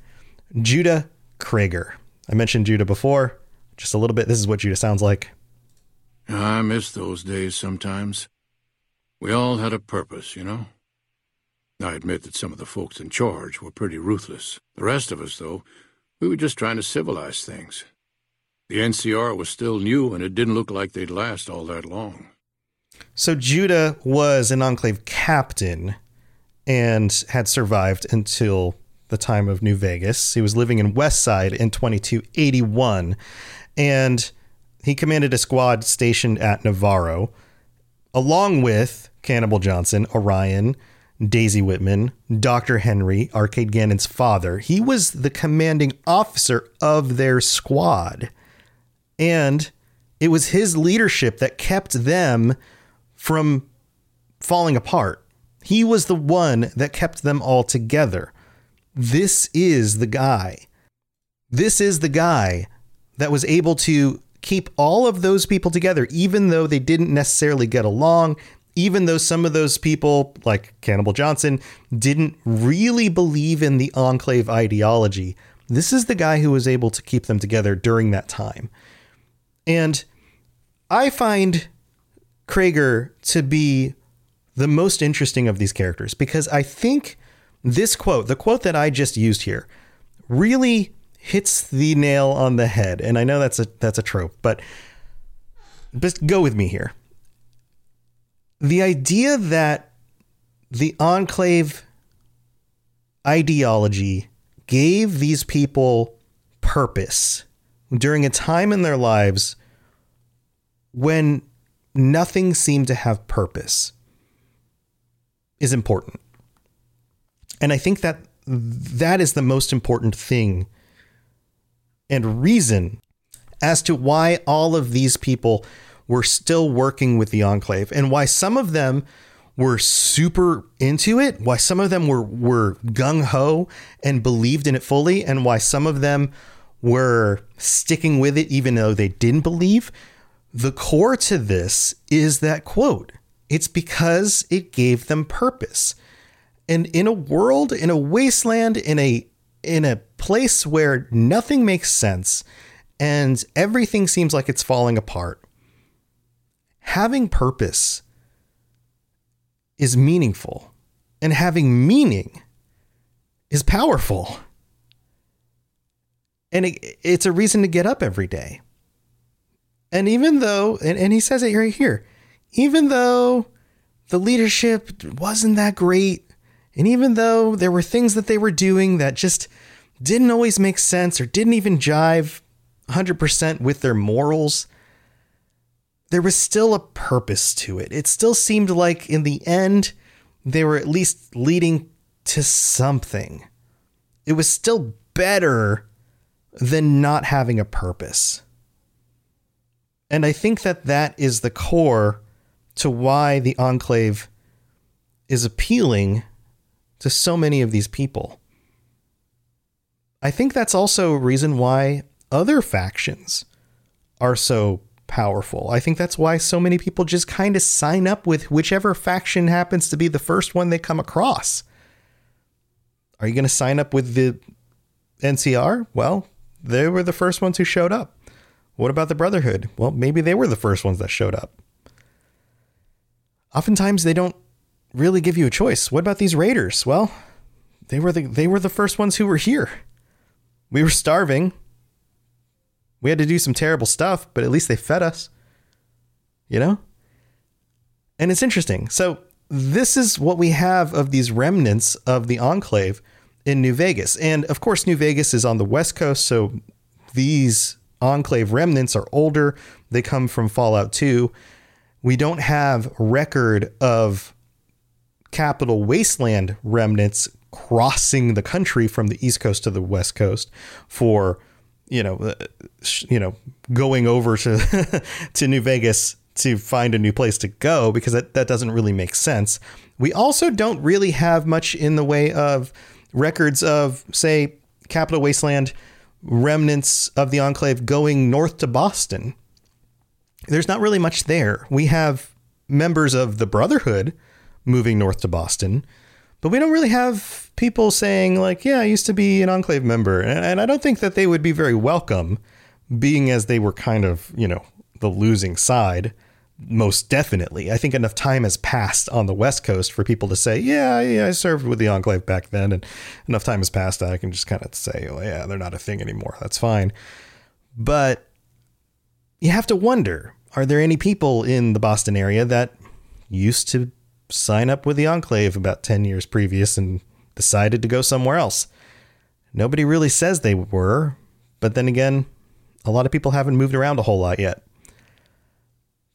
Judah 0.62 1.10
Kreger. 1.40 1.94
I 2.30 2.36
mentioned 2.36 2.68
Judah 2.68 2.86
before, 2.86 3.40
just 3.76 3.94
a 3.94 3.98
little 3.98 4.14
bit. 4.14 4.28
This 4.28 4.40
is 4.40 4.48
what 4.48 4.60
Judah 4.60 4.76
sounds 4.76 5.02
like. 5.02 5.32
I 6.30 6.62
miss 6.62 6.92
those 6.92 7.24
days 7.24 7.56
sometimes. 7.56 8.28
We 9.24 9.32
all 9.32 9.56
had 9.56 9.72
a 9.72 9.80
purpose, 9.80 10.36
you 10.36 10.44
know? 10.44 10.66
I 11.82 11.94
admit 11.94 12.24
that 12.24 12.36
some 12.36 12.52
of 12.52 12.58
the 12.58 12.66
folks 12.66 13.00
in 13.00 13.10
charge 13.10 13.62
were 13.62 13.72
pretty 13.72 13.98
ruthless. 13.98 14.60
The 14.76 14.84
rest 14.84 15.14
of 15.14 15.22
us, 15.22 15.38
though, 15.38 15.64
we 16.20 16.28
were 16.28 16.36
just 16.36 16.58
trying 16.58 16.76
to 16.76 16.84
civilize 16.84 17.46
things. 17.46 17.86
The 18.68 18.80
NCR 18.80 19.38
was 19.38 19.48
still 19.48 19.80
new, 19.80 20.14
and 20.14 20.22
it 20.22 20.36
didn't 20.36 20.56
look 20.56 20.70
like 20.70 20.92
they'd 20.92 21.10
last 21.10 21.50
all 21.50 21.64
that 21.68 21.86
long. 21.86 22.32
So 23.16 23.34
Judah 23.34 23.96
was 24.04 24.52
an 24.52 24.62
Enclave 24.62 25.06
captain 25.06 25.96
and 26.68 27.24
had 27.30 27.48
survived 27.48 28.06
until 28.12 28.76
the 29.08 29.18
time 29.18 29.48
of 29.48 29.62
New 29.62 29.76
Vegas. 29.78 30.34
He 30.34 30.42
was 30.42 30.58
living 30.58 30.80
in 30.80 30.94
Westside 30.94 31.56
in 31.56 31.72
2281, 31.72 33.16
and 33.78 34.32
he 34.84 34.94
commanded 34.94 35.34
a 35.34 35.38
squad 35.38 35.86
stationed 35.86 36.40
at 36.40 36.66
Navarro, 36.66 37.32
along 38.14 38.62
with 38.64 39.10
Cannibal 39.24 39.60
Johnson, 39.60 40.06
Orion, 40.14 40.76
Daisy 41.28 41.62
Whitman, 41.62 42.12
Dr. 42.40 42.80
Henry, 42.80 43.30
Arcade 43.34 43.72
Gannon's 43.72 44.06
father. 44.06 44.60
He 44.60 44.80
was 44.80 45.12
the 45.12 45.30
commanding 45.30 45.94
officer 46.06 46.70
of 46.82 47.18
their 47.18 47.42
squad. 47.42 48.30
And 49.18 49.72
it 50.20 50.28
was 50.28 50.50
his 50.50 50.78
leadership 50.78 51.40
that 51.40 51.58
kept 51.58 51.94
them 51.94 52.56
from 53.16 53.70
falling 54.40 54.76
apart. 54.76 55.26
He 55.64 55.84
was 55.84 56.06
the 56.06 56.16
one 56.16 56.72
that 56.76 56.94
kept 56.94 57.24
them 57.24 57.42
all 57.42 57.64
together. 57.64 58.34
This 58.94 59.50
is 59.54 60.00
the 60.00 60.08
guy. 60.08 60.68
This 61.50 61.80
is 61.80 62.00
the 62.00 62.10
guy 62.10 62.68
that 63.18 63.32
was 63.32 63.46
able 63.46 63.76
to 63.76 64.22
keep 64.42 64.70
all 64.76 65.08
of 65.08 65.22
those 65.22 65.46
people 65.46 65.72
together, 65.72 66.08
even 66.12 66.50
though 66.50 66.68
they 66.68 66.80
didn't 66.80 67.14
necessarily 67.14 67.66
get 67.66 67.86
along, 67.86 68.36
even 68.76 69.06
though 69.06 69.18
some 69.18 69.46
of 69.46 69.54
those 69.54 69.78
people, 69.78 70.36
like 70.46 70.74
Cannibal 70.82 71.14
Johnson, 71.14 71.60
didn't 71.98 72.38
really 72.46 73.10
believe 73.10 73.62
in 73.62 73.78
the 73.78 73.92
Enclave 73.94 74.50
ideology, 74.50 75.36
this 75.68 75.94
is 75.94 76.06
the 76.06 76.16
guy 76.16 76.40
who 76.40 76.52
was 76.52 76.68
able 76.68 76.90
to 76.90 77.02
keep 77.02 77.28
them 77.28 77.40
together 77.40 77.76
during 77.76 78.12
that 78.12 78.28
time. 78.28 78.70
And 79.66 80.04
I 80.90 81.10
find 81.10 81.68
Kreger 82.48 83.12
to 83.24 83.44
be 83.44 83.96
the 84.56 84.68
most 84.68 85.02
interesting 85.02 85.48
of 85.48 85.58
these 85.58 85.74
characters 85.74 86.14
because 86.14 86.48
I 86.50 86.64
think 86.64 87.18
this 87.64 87.96
quote, 87.96 88.28
the 88.28 88.36
quote 88.36 88.64
that 88.64 88.76
I 88.76 88.90
just 88.90 89.18
used 89.18 89.44
here, 89.44 89.68
really 90.28 90.94
hits 91.18 91.66
the 91.68 91.96
nail 91.96 92.28
on 92.30 92.58
the 92.58 92.68
head. 92.68 93.00
And 93.02 93.18
I 93.18 93.24
know 93.24 93.40
that's 93.40 93.60
a 93.60 93.68
that's 93.80 93.98
a 93.98 94.04
trope, 94.04 94.36
but 94.42 94.62
just 95.98 96.26
go 96.28 96.42
with 96.42 96.56
me 96.56 96.68
here 96.68 96.94
the 98.60 98.82
idea 98.82 99.38
that 99.38 99.92
the 100.72 100.96
enclave 101.00 101.84
ideology 103.26 104.30
gave 104.68 105.20
these 105.20 105.44
people 105.44 106.16
purpose 106.62 107.44
during 107.94 108.26
a 108.26 108.30
time 108.30 108.72
in 108.72 108.82
their 108.82 108.98
lives 108.98 109.56
when 110.94 111.42
nothing 111.94 112.54
seemed 112.54 112.88
to 112.88 112.96
have 112.96 113.28
purpose 113.28 113.92
is 115.60 115.74
important. 115.74 116.20
And 117.62 117.72
I 117.72 117.78
think 117.78 118.02
that 118.02 118.20
that 118.46 119.22
is 119.22 119.34
the 119.34 119.42
most 119.42 119.72
important 119.72 120.16
thing 120.16 120.68
and 122.10 122.42
reason 122.42 123.00
as 123.62 123.82
to 123.84 123.96
why 123.96 124.40
all 124.46 124.76
of 124.76 124.92
these 124.92 125.16
people 125.16 125.66
were 126.08 126.24
still 126.24 126.70
working 126.70 127.18
with 127.18 127.30
the 127.32 127.44
Enclave 127.44 127.92
and 127.92 128.12
why 128.12 128.26
some 128.26 128.58
of 128.58 128.72
them 128.72 129.06
were 129.56 129.78
super 129.78 130.66
into 130.80 131.20
it, 131.20 131.40
why 131.40 131.58
some 131.58 131.80
of 131.80 131.90
them 131.90 132.08
were 132.08 132.24
were 132.24 132.76
gung 132.86 133.24
ho 133.24 133.68
and 134.04 134.24
believed 134.24 134.66
in 134.68 134.76
it 134.76 134.84
fully, 134.84 135.24
and 135.24 135.46
why 135.46 135.58
some 135.60 135.86
of 135.86 136.02
them 136.02 136.32
were 136.82 137.40
sticking 137.58 138.20
with 138.20 138.38
it 138.38 138.48
even 138.50 138.76
though 138.76 138.94
they 138.94 139.08
didn't 139.08 139.42
believe. 139.42 139.92
the 140.54 140.72
core 140.72 141.18
to 141.18 141.38
this 141.38 141.96
is 142.12 142.40
that 142.40 142.64
quote. 142.64 143.12
It's 143.50 143.68
because 143.68 144.46
it 144.50 144.72
gave 144.72 145.08
them 145.08 145.26
purpose. 145.26 145.96
And 146.70 146.86
in 146.88 147.08
a 147.08 147.14
world, 147.14 147.74
in 147.74 147.90
a 147.90 147.98
wasteland, 147.98 148.78
in 148.78 149.00
a 149.00 149.28
in 149.64 149.86
a 149.86 149.98
place 150.18 150.66
where 150.66 151.08
nothing 151.12 151.66
makes 151.66 151.92
sense 151.92 152.44
and 153.00 153.44
everything 153.56 154.08
seems 154.08 154.34
like 154.34 154.50
it's 154.50 154.64
falling 154.64 154.98
apart, 154.98 155.43
having 156.84 157.28
purpose 157.28 158.04
is 159.78 159.98
meaningful. 159.98 160.72
And 161.22 161.34
having 161.34 161.88
meaning 161.88 162.42
is 163.50 163.64
powerful. 163.64 164.38
And 166.52 166.66
it, 166.66 166.98
it's 167.02 167.26
a 167.26 167.32
reason 167.32 167.62
to 167.62 167.68
get 167.68 167.86
up 167.86 168.04
every 168.04 168.28
day. 168.28 168.62
And 169.92 170.10
even 170.10 170.40
though, 170.40 170.78
and, 170.84 170.98
and 170.98 171.14
he 171.14 171.20
says 171.20 171.44
it 171.44 171.56
right 171.56 171.74
here, 171.74 172.06
even 172.52 172.90
though 172.90 173.48
the 174.10 174.20
leadership 174.20 175.04
wasn't 175.04 175.56
that 175.56 175.76
great, 175.76 176.30
and 176.76 176.88
even 176.88 177.14
though 177.14 177.56
there 177.56 177.72
were 177.72 177.82
things 177.82 178.16
that 178.16 178.28
they 178.28 178.38
were 178.38 178.52
doing 178.52 178.98
that 178.98 179.14
just 179.14 179.48
didn't 180.02 180.32
always 180.32 180.60
make 180.60 180.80
sense 180.80 181.22
or 181.22 181.26
didn't 181.26 181.54
even 181.54 181.78
jive 181.78 182.42
100% 182.90 183.62
with 183.62 183.82
their 183.82 183.94
morals, 183.94 184.68
there 186.14 186.22
was 186.22 186.36
still 186.36 186.76
a 186.76 186.80
purpose 186.80 187.56
to 187.56 187.80
it. 187.80 187.92
It 187.92 188.06
still 188.06 188.36
seemed 188.36 188.70
like 188.70 189.10
in 189.10 189.24
the 189.24 189.42
end, 189.48 189.94
they 190.46 190.64
were 190.64 190.78
at 190.78 190.88
least 190.88 191.36
leading 191.36 191.90
to 192.26 192.44
something. 192.44 193.48
It 194.28 194.34
was 194.34 194.48
still 194.48 194.94
better 195.16 195.88
than 196.52 197.02
not 197.02 197.26
having 197.26 197.60
a 197.60 197.66
purpose. 197.66 198.44
And 200.12 200.24
I 200.24 200.34
think 200.34 200.62
that 200.62 200.86
that 200.86 201.16
is 201.18 201.42
the 201.42 201.50
core 201.50 202.22
to 202.76 202.92
why 202.92 203.40
the 203.40 203.58
Enclave 203.58 204.28
is 205.28 205.44
appealing 205.44 206.22
to 207.00 207.10
so 207.10 207.36
many 207.36 207.64
of 207.64 207.72
these 207.72 207.88
people. 207.88 208.40
I 210.22 210.30
think 210.30 210.54
that's 210.54 210.76
also 210.76 211.14
a 211.14 211.18
reason 211.18 211.58
why 211.58 212.04
other 212.32 212.62
factions 212.62 213.46
are 214.22 214.36
so 214.36 214.80
powerful. 215.14 215.70
I 215.70 215.80
think 215.80 216.00
that's 216.00 216.18
why 216.18 216.38
so 216.38 216.60
many 216.60 216.80
people 216.80 217.06
just 217.06 217.28
kind 217.28 217.56
of 217.56 217.62
sign 217.62 218.08
up 218.08 218.26
with 218.26 218.50
whichever 218.50 218.96
faction 218.96 219.48
happens 219.48 219.88
to 219.90 219.96
be 219.96 220.08
the 220.08 220.18
first 220.18 220.56
one 220.56 220.72
they 220.72 220.80
come 220.80 221.00
across. 221.00 221.64
Are 223.20 223.28
you 223.28 223.36
going 223.36 223.46
to 223.46 223.50
sign 223.50 223.78
up 223.78 223.94
with 223.94 224.16
the 224.16 224.40
NCR? 225.22 225.86
Well, 225.94 226.28
they 226.64 226.88
were 226.88 227.04
the 227.04 227.14
first 227.14 227.44
ones 227.44 227.60
who 227.60 227.64
showed 227.64 227.92
up. 227.92 228.18
What 228.76 228.90
about 228.90 229.08
the 229.08 229.14
Brotherhood? 229.14 229.70
Well, 229.78 229.92
maybe 229.92 230.20
they 230.20 230.34
were 230.34 230.48
the 230.48 230.56
first 230.56 230.84
ones 230.84 230.98
that 230.98 231.12
showed 231.12 231.36
up. 231.36 231.62
Oftentimes 233.54 234.04
they 234.04 234.16
don't 234.16 234.36
really 234.96 235.22
give 235.22 235.38
you 235.38 235.46
a 235.46 235.52
choice. 235.52 235.92
What 235.92 236.00
about 236.00 236.18
these 236.18 236.36
raiders? 236.36 236.88
Well, 236.88 237.12
they 237.90 238.00
were 238.00 238.12
the 238.12 238.24
they 238.26 238.48
were 238.48 238.60
the 238.60 238.68
first 238.68 238.98
ones 238.98 239.18
who 239.18 239.28
were 239.28 239.38
here. 239.38 239.70
We 240.72 240.82
were 240.82 240.90
starving. 240.90 241.54
We 243.04 243.12
had 243.12 243.20
to 243.20 243.26
do 243.26 243.38
some 243.38 243.54
terrible 243.54 243.86
stuff, 243.86 244.28
but 244.34 244.44
at 244.44 244.50
least 244.50 244.68
they 244.68 244.76
fed 244.76 245.04
us. 245.04 245.30
You 246.48 246.60
know? 246.60 246.80
And 248.18 248.32
it's 248.32 248.42
interesting. 248.42 248.90
So, 248.90 249.20
this 249.50 249.98
is 249.98 250.18
what 250.18 250.40
we 250.40 250.50
have 250.50 250.96
of 250.96 251.12
these 251.12 251.30
remnants 251.30 251.94
of 252.08 252.26
the 252.28 252.40
enclave 252.40 253.04
in 253.46 253.62
New 253.62 253.74
Vegas. 253.74 254.16
And 254.16 254.46
of 254.46 254.62
course, 254.62 254.88
New 254.88 254.96
Vegas 254.96 255.34
is 255.34 255.46
on 255.46 255.58
the 255.58 255.66
West 255.66 255.96
Coast, 255.96 256.26
so 256.26 256.54
these 257.14 257.78
enclave 258.02 258.52
remnants 258.52 258.96
are 258.96 259.08
older. 259.12 259.56
They 259.92 260.02
come 260.02 260.28
from 260.28 260.50
Fallout 260.50 260.92
2. 260.94 261.32
We 262.02 262.16
don't 262.16 262.40
have 262.40 262.92
record 262.98 263.74
of 263.80 264.34
capital 265.32 265.84
wasteland 265.84 266.56
remnants 266.64 267.28
crossing 267.52 268.34
the 268.34 268.42
country 268.42 268.88
from 268.88 269.08
the 269.08 269.26
east 269.26 269.40
coast 269.40 269.64
to 269.64 269.70
the 269.70 269.82
west 269.82 270.16
coast 270.16 270.50
for 270.88 271.40
you 271.94 272.02
know, 272.02 272.16
uh, 272.18 272.34
you 273.08 273.20
know, 273.20 273.36
going 273.72 274.08
over 274.08 274.36
to 274.36 275.04
to 275.34 275.48
New 275.48 275.62
Vegas 275.62 276.16
to 276.36 276.58
find 276.58 276.96
a 276.96 277.00
new 277.00 277.14
place 277.14 277.38
to 277.38 277.48
go 277.48 277.92
because 277.92 278.14
that, 278.14 278.34
that 278.34 278.48
doesn't 278.48 278.72
really 278.72 278.92
make 278.92 279.14
sense. 279.14 279.60
We 280.00 280.12
also 280.12 280.50
don't 280.50 280.82
really 280.82 281.12
have 281.12 281.46
much 281.46 281.76
in 281.76 281.96
the 281.96 282.04
way 282.04 282.32
of 282.32 282.74
records 283.14 283.62
of, 283.62 284.04
say, 284.12 284.56
Capital 284.90 285.22
Wasteland 285.22 285.74
remnants 286.24 287.10
of 287.10 287.30
the 287.30 287.40
Enclave 287.40 287.86
going 287.86 288.32
north 288.32 288.58
to 288.58 288.68
Boston. 288.68 289.36
There's 290.48 290.68
not 290.68 290.82
really 290.82 291.00
much 291.00 291.26
there. 291.26 291.68
We 291.70 291.86
have 291.86 292.32
members 292.68 293.14
of 293.14 293.38
the 293.38 293.46
Brotherhood 293.46 294.14
moving 294.66 294.98
north 294.98 295.22
to 295.22 295.28
Boston, 295.28 295.86
but 296.44 296.50
we 296.50 296.60
don't 296.60 296.72
really 296.72 296.90
have 296.90 297.50
people 297.56 297.90
saying 297.90 298.38
like, 298.38 298.66
"Yeah, 298.66 298.80
I 298.80 298.84
used 298.84 299.06
to 299.06 299.14
be 299.14 299.42
an 299.42 299.48
Enclave 299.48 299.82
member," 299.82 300.20
and, 300.20 300.44
and 300.44 300.60
I 300.60 300.66
don't 300.66 300.84
think 300.84 301.00
that 301.00 301.16
they 301.16 301.26
would 301.26 301.42
be 301.42 301.54
very 301.54 301.74
welcome, 301.74 302.38
being 303.00 303.32
as 303.32 303.46
they 303.46 303.60
were 303.60 303.72
kind 303.72 304.04
of 304.04 304.30
you 304.36 304.50
know 304.50 304.62
the 305.00 305.08
losing 305.08 305.56
side. 305.56 306.14
Most 306.60 307.10
definitely, 307.10 307.72
I 307.72 307.78
think 307.78 307.94
enough 307.94 308.14
time 308.14 308.44
has 308.44 308.58
passed 308.58 309.08
on 309.10 309.26
the 309.26 309.34
West 309.34 309.64
Coast 309.64 309.94
for 309.94 310.04
people 310.04 310.28
to 310.28 310.36
say, 310.36 310.60
"Yeah, 310.60 311.00
yeah 311.00 311.28
I 311.28 311.32
served 311.32 311.66
with 311.66 311.80
the 311.80 311.88
Enclave 311.88 312.26
back 312.26 312.50
then," 312.50 312.74
and 312.74 312.86
enough 313.26 313.46
time 313.46 313.62
has 313.62 313.70
passed 313.70 314.02
that 314.02 314.12
I 314.12 314.18
can 314.18 314.34
just 314.34 314.46
kind 314.46 314.62
of 314.64 314.76
say, 314.76 315.08
"Oh 315.10 315.22
yeah, 315.22 315.46
they're 315.46 315.58
not 315.58 315.74
a 315.74 315.80
thing 315.80 316.02
anymore." 316.02 316.36
That's 316.42 316.58
fine, 316.58 316.92
but 317.78 318.28
you 319.40 319.52
have 319.52 319.68
to 319.68 319.78
wonder: 319.78 320.36
Are 320.58 320.66
there 320.66 320.82
any 320.82 320.98
people 320.98 321.46
in 321.46 321.72
the 321.72 321.80
Boston 321.80 322.18
area 322.18 322.44
that 322.44 322.74
used 323.30 323.70
to 323.70 323.92
sign 324.30 324.70
up 324.70 324.86
with 324.86 324.98
the 324.98 325.08
Enclave 325.08 325.56
about 325.56 325.84
10 325.84 326.06
years 326.06 326.26
previous 326.26 326.78
and 326.78 327.02
decided 327.36 327.82
to 327.82 327.88
go 327.88 328.02
somewhere 328.02 328.38
else. 328.38 328.68
Nobody 329.54 329.86
really 329.86 330.10
says 330.10 330.40
they 330.40 330.56
were, 330.56 331.18
but 331.60 331.76
then 331.76 331.88
again, 331.88 332.26
a 332.86 332.92
lot 332.92 333.06
of 333.06 333.12
people 333.12 333.32
haven't 333.32 333.58
moved 333.58 333.76
around 333.76 334.00
a 334.00 334.04
whole 334.04 334.20
lot 334.20 334.40
yet. 334.40 334.64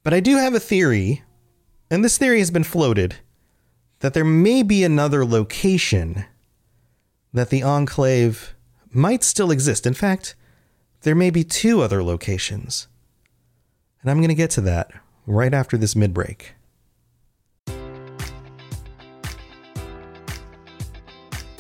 But 0.02 0.14
I 0.14 0.20
do 0.20 0.36
have 0.36 0.54
a 0.54 0.60
theory, 0.60 1.22
and 1.90 2.04
this 2.04 2.18
theory 2.18 2.38
has 2.38 2.50
been 2.50 2.64
floated, 2.64 3.16
that 4.00 4.14
there 4.14 4.24
may 4.24 4.62
be 4.62 4.84
another 4.84 5.24
location 5.24 6.24
that 7.32 7.50
the 7.50 7.62
Enclave 7.62 8.54
might 8.90 9.22
still 9.22 9.50
exist. 9.50 9.86
In 9.86 9.94
fact, 9.94 10.34
there 11.02 11.14
may 11.14 11.30
be 11.30 11.44
two 11.44 11.82
other 11.82 12.02
locations. 12.02 12.88
And 14.00 14.10
I'm 14.10 14.18
going 14.18 14.28
to 14.28 14.34
get 14.34 14.50
to 14.50 14.60
that 14.62 14.90
right 15.26 15.52
after 15.52 15.76
this 15.76 15.94
mid 15.94 16.14